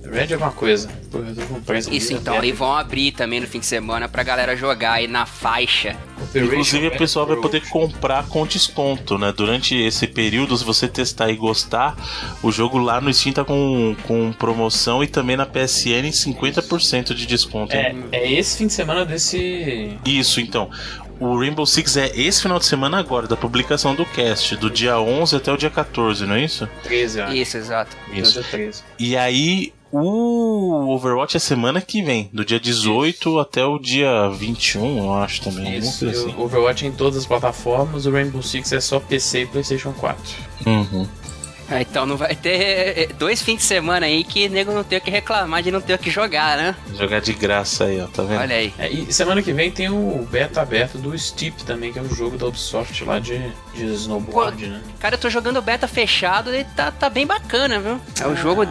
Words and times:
Red 0.03 0.27
é 0.29 0.33
alguma 0.33 0.51
coisa. 0.51 0.89
Pô, 1.11 1.19
eu 1.19 1.35
tô 1.35 1.41
com 1.41 1.61
preço 1.61 1.93
Isso, 1.93 2.13
então. 2.13 2.43
E 2.43 2.51
vão 2.51 2.75
abrir 2.75 3.11
também 3.11 3.39
no 3.39 3.47
fim 3.47 3.59
de 3.59 3.65
semana 3.65 4.07
pra 4.07 4.23
galera 4.23 4.55
jogar 4.55 4.93
aí 4.93 5.07
na 5.07 5.25
faixa. 5.25 5.95
Inclusive, 6.33 6.87
o 6.87 6.97
pessoal 6.97 7.25
vai 7.25 7.37
poder 7.37 7.67
comprar 7.69 8.27
com 8.27 8.45
desconto, 8.45 9.17
né? 9.17 9.33
Durante 9.35 9.75
esse 9.75 10.07
período, 10.07 10.55
se 10.57 10.63
você 10.63 10.87
testar 10.87 11.29
e 11.29 11.35
gostar, 11.35 11.95
o 12.43 12.51
jogo 12.51 12.77
lá 12.77 13.01
no 13.01 13.13
Steam 13.13 13.33
tá 13.33 13.43
com, 13.43 13.95
com 14.03 14.31
promoção 14.33 15.03
e 15.03 15.07
também 15.07 15.35
na 15.35 15.45
PSN 15.45 16.09
50% 16.11 17.13
de 17.13 17.25
desconto. 17.25 17.75
É, 17.75 17.95
é 18.11 18.31
esse 18.31 18.57
fim 18.57 18.67
de 18.67 18.73
semana 18.73 19.05
desse. 19.05 19.97
Isso, 20.05 20.39
então. 20.39 20.69
O 21.19 21.37
Rainbow 21.37 21.65
Six 21.65 21.97
é 21.97 22.11
esse 22.15 22.41
final 22.41 22.59
de 22.59 22.65
semana 22.65 22.97
agora, 22.97 23.27
da 23.27 23.35
publicação 23.35 23.93
do 23.93 24.05
cast, 24.05 24.55
do 24.55 24.69
dia 24.69 24.99
11 24.99 25.35
até 25.35 25.51
o 25.51 25.57
dia 25.57 25.69
14, 25.69 26.25
não 26.25 26.35
é 26.35 26.45
isso? 26.45 26.67
13, 26.83 27.21
acho. 27.21 27.35
Isso, 27.35 27.57
exato. 27.57 27.97
Isso. 28.13 28.41
13. 28.41 28.83
E 28.97 29.17
aí, 29.17 29.73
o 29.91 30.93
Overwatch 30.93 31.35
é 31.35 31.39
semana 31.39 31.81
que 31.81 32.01
vem, 32.01 32.29
do 32.31 32.45
dia 32.45 32.59
18 32.59 33.29
Isso. 33.29 33.39
até 33.39 33.65
o 33.65 33.79
dia 33.79 34.29
21, 34.29 34.97
eu 34.99 35.13
acho 35.13 35.41
também. 35.41 35.77
Isso, 35.77 36.07
assim. 36.07 36.33
o 36.37 36.43
Overwatch 36.43 36.85
é 36.85 36.87
em 36.87 36.91
todas 36.91 37.17
as 37.17 37.25
plataformas, 37.25 38.05
o 38.05 38.11
Rainbow 38.11 38.41
Six 38.41 38.71
é 38.71 38.79
só 38.79 38.99
PC 38.99 39.41
e 39.41 39.45
PlayStation 39.47 39.91
4. 39.91 40.23
Uhum. 40.65 41.07
É, 41.69 41.81
então 41.89 42.05
não 42.05 42.17
vai 42.17 42.35
ter 42.35 42.49
é, 42.49 43.07
dois 43.17 43.41
fins 43.41 43.57
de 43.57 43.63
semana 43.63 44.05
aí 44.05 44.23
que 44.23 44.49
nego 44.49 44.71
não 44.71 44.83
tem 44.83 44.97
o 44.97 45.01
que 45.01 45.11
reclamar 45.11 45.61
de 45.61 45.71
não 45.71 45.81
ter 45.81 45.93
o 45.93 45.97
que 45.97 46.09
jogar, 46.09 46.57
né? 46.57 46.75
Jogar 46.97 47.21
de 47.21 47.33
graça 47.33 47.85
aí, 47.85 48.01
ó, 48.01 48.07
tá 48.07 48.23
vendo? 48.23 48.41
Olha 48.41 48.55
aí. 48.55 48.73
É, 48.77 48.89
e 48.89 49.11
semana 49.11 49.41
que 49.41 49.53
vem 49.53 49.71
tem 49.71 49.89
o 49.89 50.27
beta 50.29 50.61
aberto 50.61 50.97
do 50.97 51.17
Steep 51.17 51.63
também, 51.63 51.91
que 51.91 51.99
é 51.99 52.01
um 52.01 52.13
jogo 52.13 52.37
da 52.37 52.47
Ubisoft 52.47 53.03
lá 53.03 53.19
de, 53.19 53.51
de 53.73 53.85
snowboard, 53.85 54.65
Pô, 54.65 54.71
né? 54.71 54.81
Cara, 54.99 55.15
eu 55.15 55.19
tô 55.19 55.29
jogando 55.29 55.61
beta 55.61 55.87
fechado 55.87 56.53
e 56.53 56.63
tá, 56.63 56.91
tá 56.91 57.09
bem 57.09 57.25
bacana, 57.25 57.79
viu? 57.79 57.99
É 58.19 58.27
o 58.27 58.31
ah, 58.31 58.35
jogo. 58.35 58.67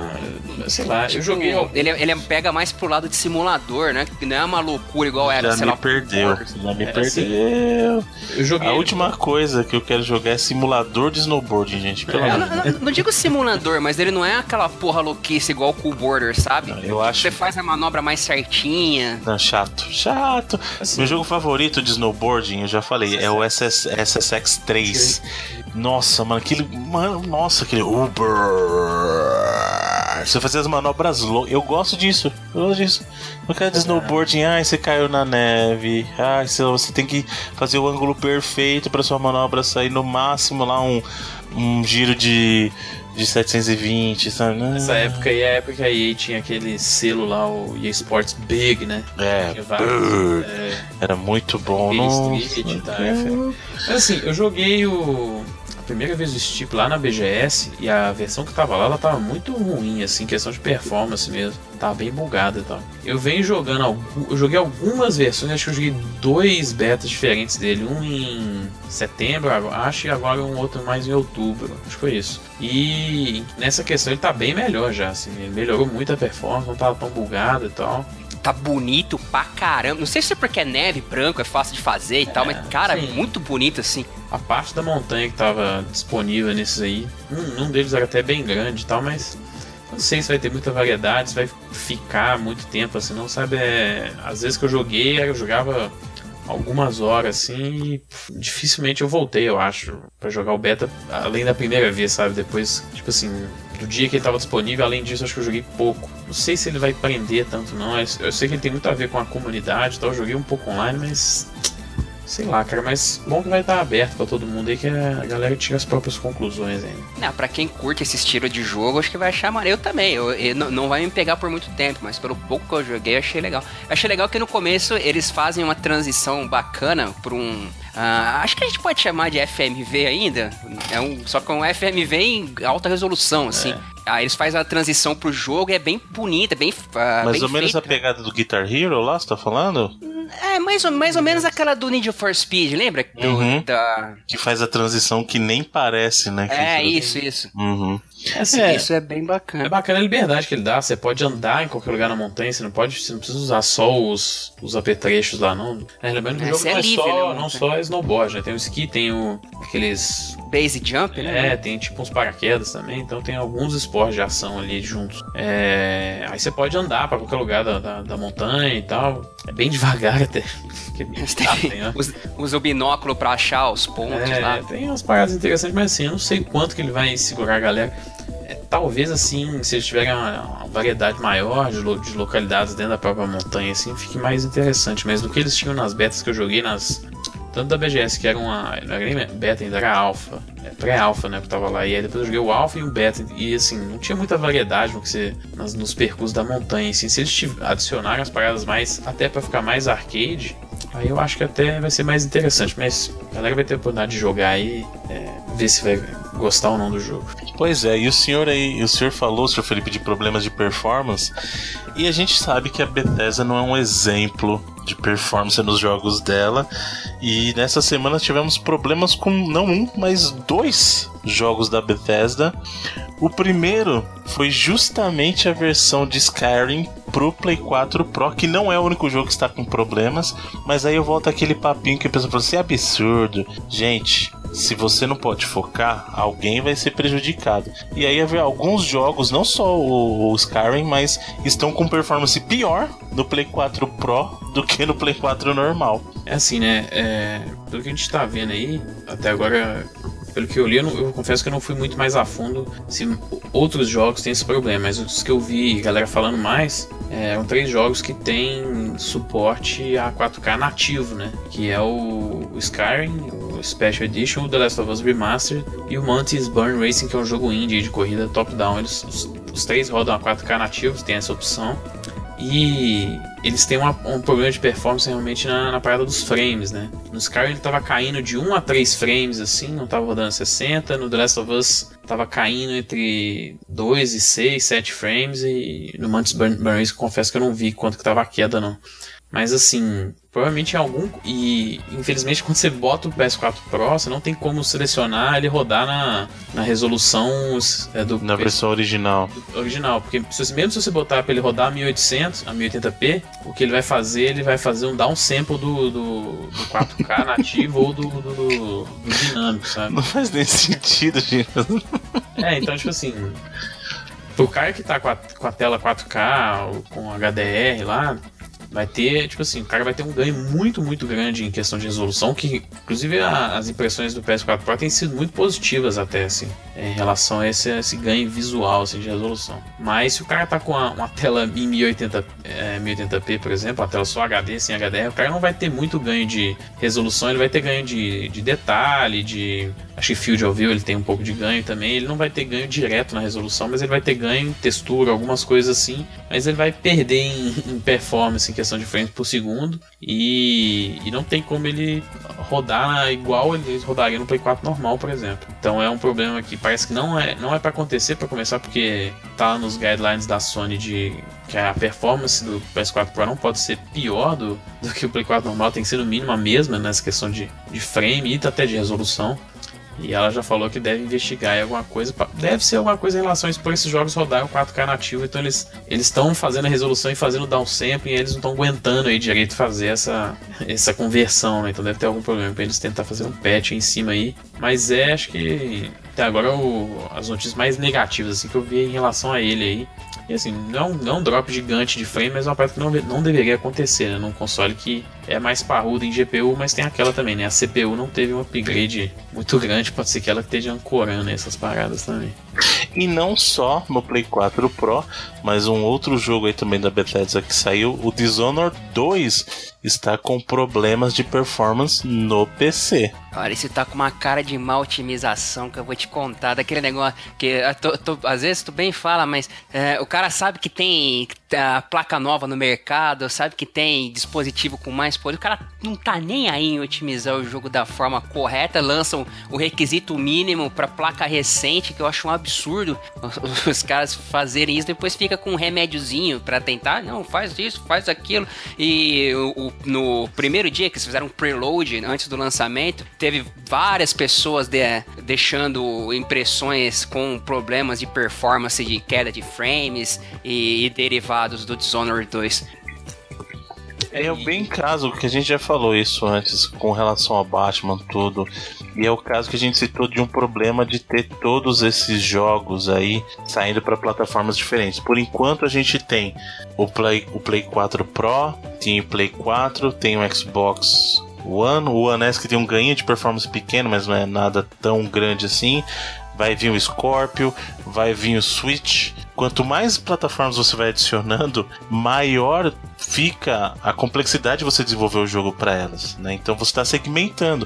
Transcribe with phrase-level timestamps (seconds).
[0.67, 1.55] Sei lá, tipo, eu joguei.
[1.75, 4.05] Ele, ele pega mais pro lado de simulador, né?
[4.19, 5.77] Que não é uma loucura igual era, já sei me lá.
[5.77, 7.03] Perdeu, já me é, perdeu.
[7.03, 8.69] Assim, eu joguei.
[8.69, 12.05] A última coisa que eu quero jogar é simulador de snowboard, gente.
[12.07, 12.49] Pelo é, amor.
[12.81, 16.41] Não, não, digo simulador, mas ele não é aquela porra louquice igual o Cool Border,
[16.41, 16.71] sabe?
[16.71, 17.21] Não, eu acho.
[17.21, 19.21] Você faz a manobra mais certinha.
[19.25, 19.87] Não, chato.
[19.91, 20.59] Chato.
[20.81, 25.23] Assim, Meu jogo favorito de snowboarding, eu já falei, é o SS, SSX 3.
[25.75, 26.65] Nossa, mano, aquele.
[26.65, 28.27] Mano, nossa, aquele Uber.
[30.25, 31.53] Você fazer as manobras loucas.
[31.53, 32.33] Eu gosto disso.
[32.55, 33.07] Eu gosto disso.
[33.47, 36.07] No cara de snowboarding, ai, você caiu na neve.
[36.19, 40.81] Ai, você tem que fazer o ângulo perfeito para sua manobra sair no máximo lá
[40.83, 41.03] um,
[41.55, 42.73] um giro de
[43.19, 44.61] de 720, sabe?
[44.61, 48.33] Nessa época aí, a época que a EA tinha aquele selo lá, o EA Sports
[48.33, 49.03] Big, né?
[49.19, 52.37] É, vários, é era muito bom.
[52.39, 53.15] Street, tá, é.
[53.89, 55.45] Mas assim, eu joguei o
[55.89, 59.19] primeira vez o Steep lá na BGS e a versão que tava lá, ela tava
[59.19, 61.59] muito ruim, assim, questão de performance mesmo.
[61.81, 62.83] Tava bem bugada e tal.
[63.05, 63.99] Eu venho jogando,
[64.31, 67.85] eu joguei algumas versões, acho que eu joguei dois betas diferentes dele.
[67.85, 71.75] Um em setembro, acho, e agora um outro mais em outubro.
[71.87, 72.41] Acho que foi isso.
[72.61, 75.31] E nessa questão ele tá bem melhor já, assim.
[75.55, 78.05] Melhorou muito a performance, não tava tão bugado e tal
[78.39, 80.01] tá bonito pra caramba.
[80.01, 82.47] Não sei se é porque é neve, branco, é fácil de fazer e é, tal,
[82.47, 83.09] mas, cara, sim.
[83.09, 84.05] é muito bonito assim.
[84.31, 88.45] A parte da montanha que tava disponível nesses aí, um, um deles era até bem
[88.45, 89.39] grande e tal, mas
[89.91, 93.57] não sei se vai ter muita variedade, se vai ficar muito tempo assim, não sabe.
[93.57, 94.13] É...
[94.25, 95.91] Às vezes que eu joguei, eu jogava
[96.47, 98.03] algumas horas assim e
[98.39, 102.35] dificilmente eu voltei, eu acho, para jogar o beta além da primeira vez, sabe?
[102.35, 103.31] Depois, tipo assim,
[103.79, 104.85] do dia que ele estava disponível.
[104.85, 106.11] Além disso, acho que eu joguei pouco.
[106.27, 107.99] Não sei se ele vai prender tanto, não.
[107.99, 110.11] Eu sei que ele tem muito a ver com a comunidade e tal.
[110.11, 111.47] Eu joguei um pouco online, mas.
[112.29, 115.25] Sei lá, cara, mas bom que vai estar aberto para todo mundo aí que a
[115.25, 116.95] galera tira as próprias conclusões aí.
[117.17, 120.13] Não, pra quem curte esse estilo de jogo, acho que vai achar maneiro também.
[120.13, 123.15] Eu, eu, não vai me pegar por muito tempo, mas pelo pouco que eu joguei,
[123.15, 123.63] eu achei legal.
[123.89, 127.67] Eu achei legal que no começo eles fazem uma transição bacana por um
[127.99, 130.51] Uh, acho que a gente pode chamar de FMV ainda.
[130.89, 133.73] É um, só que é um FMV em alta resolução, assim.
[133.73, 133.79] É.
[134.09, 136.71] Aí eles fazem a transição pro jogo e é bem bonita, bem.
[136.71, 139.91] Uh, Mais bem ou menos a pegada do Guitar Hero lá, você tá falando?
[140.43, 143.07] É, mais ou, mais ou menos aquela do Need for Speed, lembra?
[143.15, 143.63] Do, uhum.
[143.63, 144.17] da...
[144.27, 146.49] Que faz a transição que nem parece, né?
[146.51, 147.51] É, isso, isso.
[147.55, 148.01] Uhum.
[148.35, 149.67] É, assim, é, isso é bem bacana.
[149.67, 150.81] É bacana a liberdade que ele dá.
[150.81, 153.63] Você pode andar em qualquer lugar na montanha, você não pode, você não precisa usar
[153.63, 155.87] só os, os apetrechos lá, não.
[156.03, 158.35] É, lembrando que o jogo é não, é livre, só, né, não só é snowboard,
[158.35, 158.43] né?
[158.43, 160.37] Tem o esqui, tem o, aqueles.
[160.51, 161.49] Base jump, né?
[161.49, 165.23] É, tem tipo uns paraquedas também, então tem alguns esportes de ação ali juntos.
[165.35, 169.23] É, aí você pode andar para qualquer lugar da, da, da, montanha e tal.
[169.47, 170.39] É bem devagar até.
[170.41, 171.93] É chato, né?
[171.95, 174.63] usa, usa o binóculo pra achar os pontos é, lá.
[174.63, 177.61] Tem umas paradas interessantes, mas assim, eu não sei quanto que ele vai segurar a
[177.61, 177.93] galera
[178.69, 182.99] talvez assim, se eles tiverem uma, uma variedade maior de, lo, de, localidades dentro da
[182.99, 185.07] própria montanha, assim, fique mais interessante.
[185.07, 187.03] Mas do que eles tinham nas betas que eu joguei, nas
[187.53, 188.79] tanto da BGS, que era uma.
[188.87, 190.39] Não era nem beta, ainda era alfa.
[190.63, 191.41] É, pré-alfa, né?
[191.41, 191.87] Que tava lá.
[191.87, 193.25] E aí depois eu joguei o alfa e o beta.
[193.37, 196.91] E assim, não tinha muita variedade no que você, nas, nos percursos da montanha.
[196.91, 199.03] Assim, se eles adicionarem as paradas mais.
[199.07, 200.57] Até para ficar mais arcade,
[200.95, 202.75] aí eu acho que até vai ser mais interessante.
[202.77, 206.01] Mas a galera vai ter a oportunidade de jogar aí, é, ver se vai
[206.35, 207.25] gostar ou não do jogo.
[207.57, 211.33] Pois é, e o senhor aí, o senhor falou, senhor Felipe, de problemas de performance,
[211.97, 216.21] e a gente sabe que a Bethesda não é um exemplo de performance nos jogos
[216.21, 216.67] dela.
[217.21, 222.55] E nessa semana tivemos problemas com não um, mas dois jogos da Bethesda
[223.21, 228.79] O primeiro foi justamente a versão de Skyrim pro Play 4 Pro, que não é
[228.79, 232.11] o único jogo que está com problemas, mas aí eu volto aquele papinho que a
[232.11, 233.47] pessoa falou assim: é absurdo.
[233.69, 237.71] Gente, se você não pode focar, alguém vai ser prejudicado.
[237.95, 242.89] E aí haver alguns jogos, não só o, o, Skyrim, mas estão com performance pior
[243.13, 246.03] no Play 4 Pro do que no Play 4 normal.
[246.25, 246.87] É assim, né?
[246.91, 249.87] É, pelo que a gente tá vendo aí, até agora
[250.39, 252.25] pelo que eu li, eu, não, eu, confesso que eu não fui muito mais a
[252.25, 253.09] fundo se
[253.53, 257.45] outros jogos têm esse problema, mas os que eu vi galera falando mais é, eram
[257.45, 261.33] três jogos que têm suporte a 4K nativo, né?
[261.51, 263.17] Que é o, o Skyrim,
[263.63, 267.19] Special Edition, o The Last of Us Remastered e o Mantis Burn Racing, que é
[267.19, 268.79] um jogo indie de corrida top-down.
[268.79, 271.79] Eles, os, os três rodam a 4K nativos, tem essa opção.
[272.41, 276.89] E eles têm uma, um problema de performance realmente na, na parada dos frames, né?
[277.11, 280.97] No Skyrim ele tava caindo de 1 a 3 frames assim, não tava rodando 60.
[280.97, 285.43] No The Last of Us tava caindo entre 2 e 6, 7 frames.
[285.43, 288.61] E no Mantis Burn, Burn confesso que eu não vi quanto que tava a queda
[288.61, 288.77] não.
[289.31, 291.09] Mas assim, provavelmente em algum.
[291.25, 295.87] E infelizmente quando você bota o PS4 Pro, você não tem como selecionar ele rodar
[295.87, 297.29] na, na resolução
[297.93, 298.19] é, do.
[298.25, 299.29] Na versão original.
[299.55, 303.53] Original, porque se, mesmo se você botar para ele rodar a 1800, a 1080p, o
[303.53, 307.93] que ele vai fazer, ele vai fazer um downsample do, do, do 4K nativo ou
[307.93, 309.95] do, do, do, do dinâmico, sabe?
[309.95, 311.49] Não faz nem sentido, gente.
[312.37, 313.15] É, então, tipo assim.
[314.35, 318.17] Pro cara que tá com a, com a tela 4K, ou com HDR lá,
[318.71, 321.79] vai ter, tipo assim, o cara vai ter um ganho muito, muito grande em questão
[321.79, 326.25] de resolução, que inclusive a, as impressões do PS4 Pro têm sido muito positivas até,
[326.25, 329.63] assim, em relação a esse, esse ganho visual, assim, de resolução.
[329.79, 333.85] Mas se o cara tá com uma, uma tela em 1080, é, 1080p, por exemplo,
[333.85, 337.31] a tela só HD, sem HDR, o cara não vai ter muito ganho de resolução,
[337.31, 340.95] ele vai ter ganho de, de detalhe, de Acho que Field of View ele tem
[340.95, 341.91] um pouco de ganho também.
[341.97, 345.11] Ele não vai ter ganho direto na resolução, mas ele vai ter ganho em textura,
[345.11, 346.07] algumas coisas assim.
[346.31, 349.81] Mas ele vai perder em, em performance, em questão de frames por segundo.
[350.01, 352.03] E, e, não tem como ele
[352.49, 355.49] rodar igual ele rodaria no Play 4 normal, por exemplo.
[355.59, 358.61] Então é um problema que parece que não é, não é para acontecer para começar,
[358.61, 361.13] porque tá nos guidelines da Sony de
[361.49, 365.25] que a performance do PS4 Pro não pode ser pior do, do que o Play
[365.25, 368.47] 4 normal, tem que ser no mínimo a mesma nessa questão de, de frame e
[368.47, 369.39] até de resolução.
[370.01, 372.13] E ela já falou que deve investigar alguma coisa.
[372.13, 372.29] Pra...
[372.35, 375.25] Deve ser alguma coisa em relação a isso, por esses jogos rodarem o 4K nativo.
[375.25, 378.13] Então eles estão fazendo a resolução e fazendo downsampling.
[378.13, 381.71] E eles não estão aguentando aí direito fazer essa, essa conversão, né?
[381.71, 384.35] Então deve ter algum problema para eles tentar fazer um patch em cima aí.
[384.59, 388.85] Mas é, acho que até agora o, as notícias mais negativas assim, que eu vi
[388.85, 389.89] em relação a ele aí.
[390.29, 392.81] E assim, não, não é um drop gigante de frame, mas é uma parte que
[392.81, 394.19] não, não deveria acontecer, né?
[394.19, 397.45] Num console que é mais parrudo em GPU, mas tem aquela também, né?
[397.45, 401.55] A CPU não teve um upgrade muito grande, pode ser que ela esteja ancorando essas
[401.55, 402.33] paradas também.
[402.97, 405.05] E não só no Play 4 Pro,
[405.45, 410.41] mas um outro jogo aí também da Bethesda que saiu, o Dishonored 2, está com
[410.41, 413.13] problemas de performance no PC.
[413.37, 416.55] Olha, isso tá com uma cara de má otimização que eu vou te contar.
[416.55, 420.59] Daquele negócio que tô, tô, às vezes tu bem fala, mas é, o cara sabe
[420.59, 425.37] que tem a placa nova no mercado, sabe que tem dispositivo com mais poder.
[425.37, 429.57] O cara não tá nem aí em otimizar o jogo da forma correta, lançam o
[429.57, 432.99] requisito mínimo para placa recente, que eu acho um absurdo
[433.67, 434.87] os caras fazerem isso.
[434.87, 438.47] Depois fica com um remédiozinho para tentar, não, faz isso, faz aquilo.
[438.79, 443.45] E o, o, no primeiro dia que eles fizeram um preload antes do lançamento, teve
[443.67, 450.91] várias pessoas de, deixando impressões com problemas de performance, de queda de frames e, e
[450.91, 452.79] derivados do Dishonored 2.
[454.11, 458.47] É bem caso que a gente já falou isso antes com relação a Batman tudo.
[458.97, 462.21] E é o caso que a gente citou de um problema de ter todos esses
[462.21, 464.99] jogos aí saindo para plataformas diferentes.
[464.99, 466.35] Por enquanto a gente tem
[466.77, 472.09] o Play, o Play 4 Pro, tem o Play 4, tem o Xbox One, o
[472.09, 475.47] One S que tem um ganho de performance pequeno, mas não é nada tão grande
[475.47, 475.85] assim.
[476.37, 477.55] Vai vir o Scorpio,
[477.87, 479.13] vai vir o Switch.
[479.39, 485.53] Quanto mais plataformas você vai adicionando, maior fica a complexidade de você desenvolver o jogo
[485.53, 486.35] para elas, né?
[486.35, 487.65] Então você está segmentando.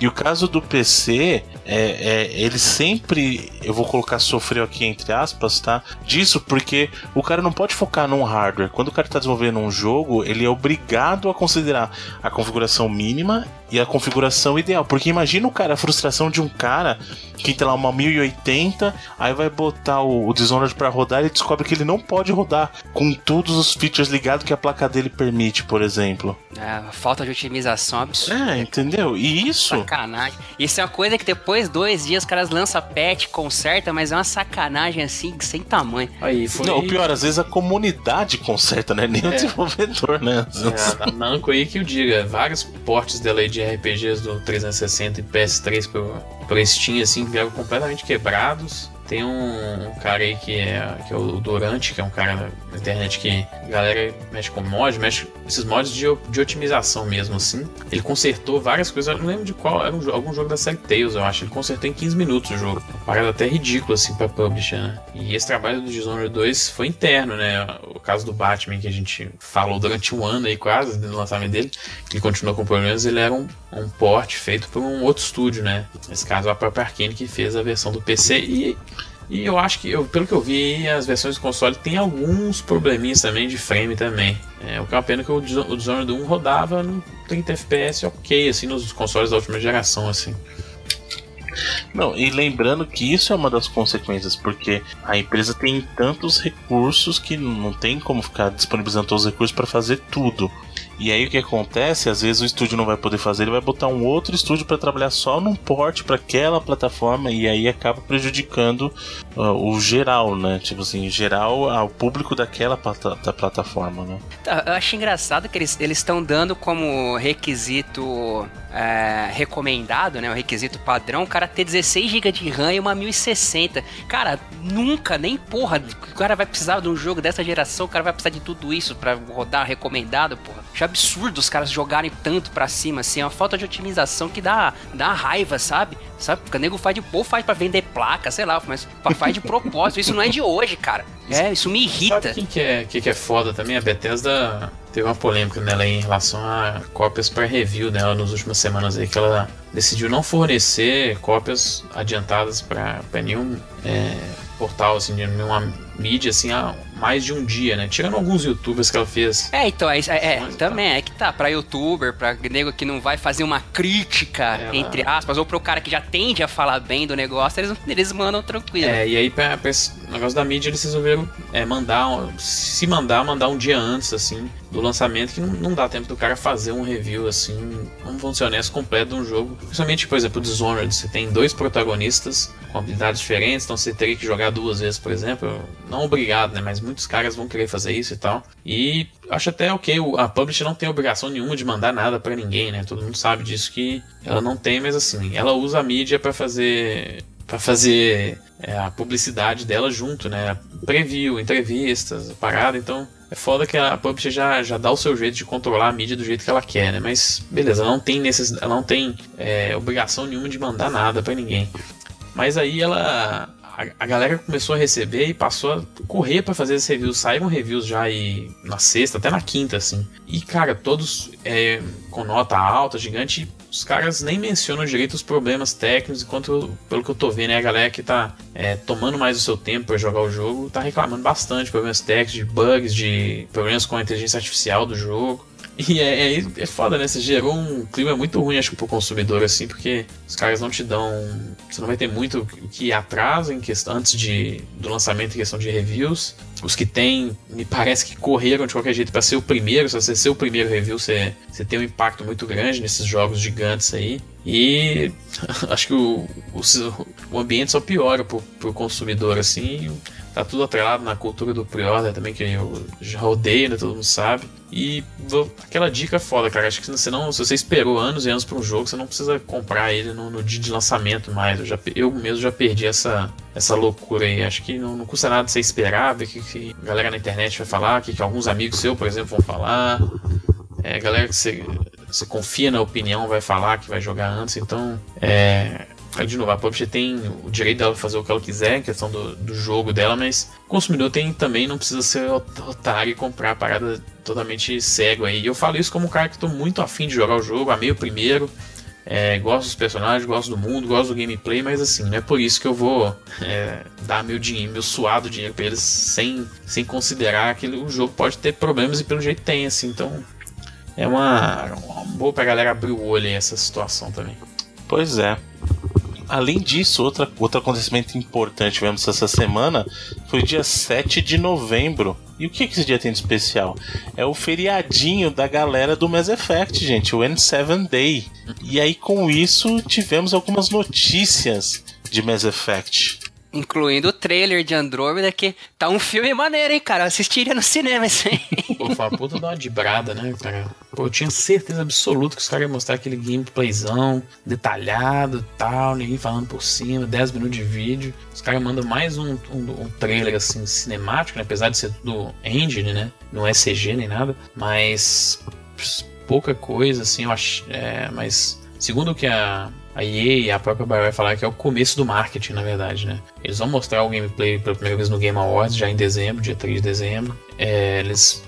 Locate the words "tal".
188.16-188.42, 345.58-345.96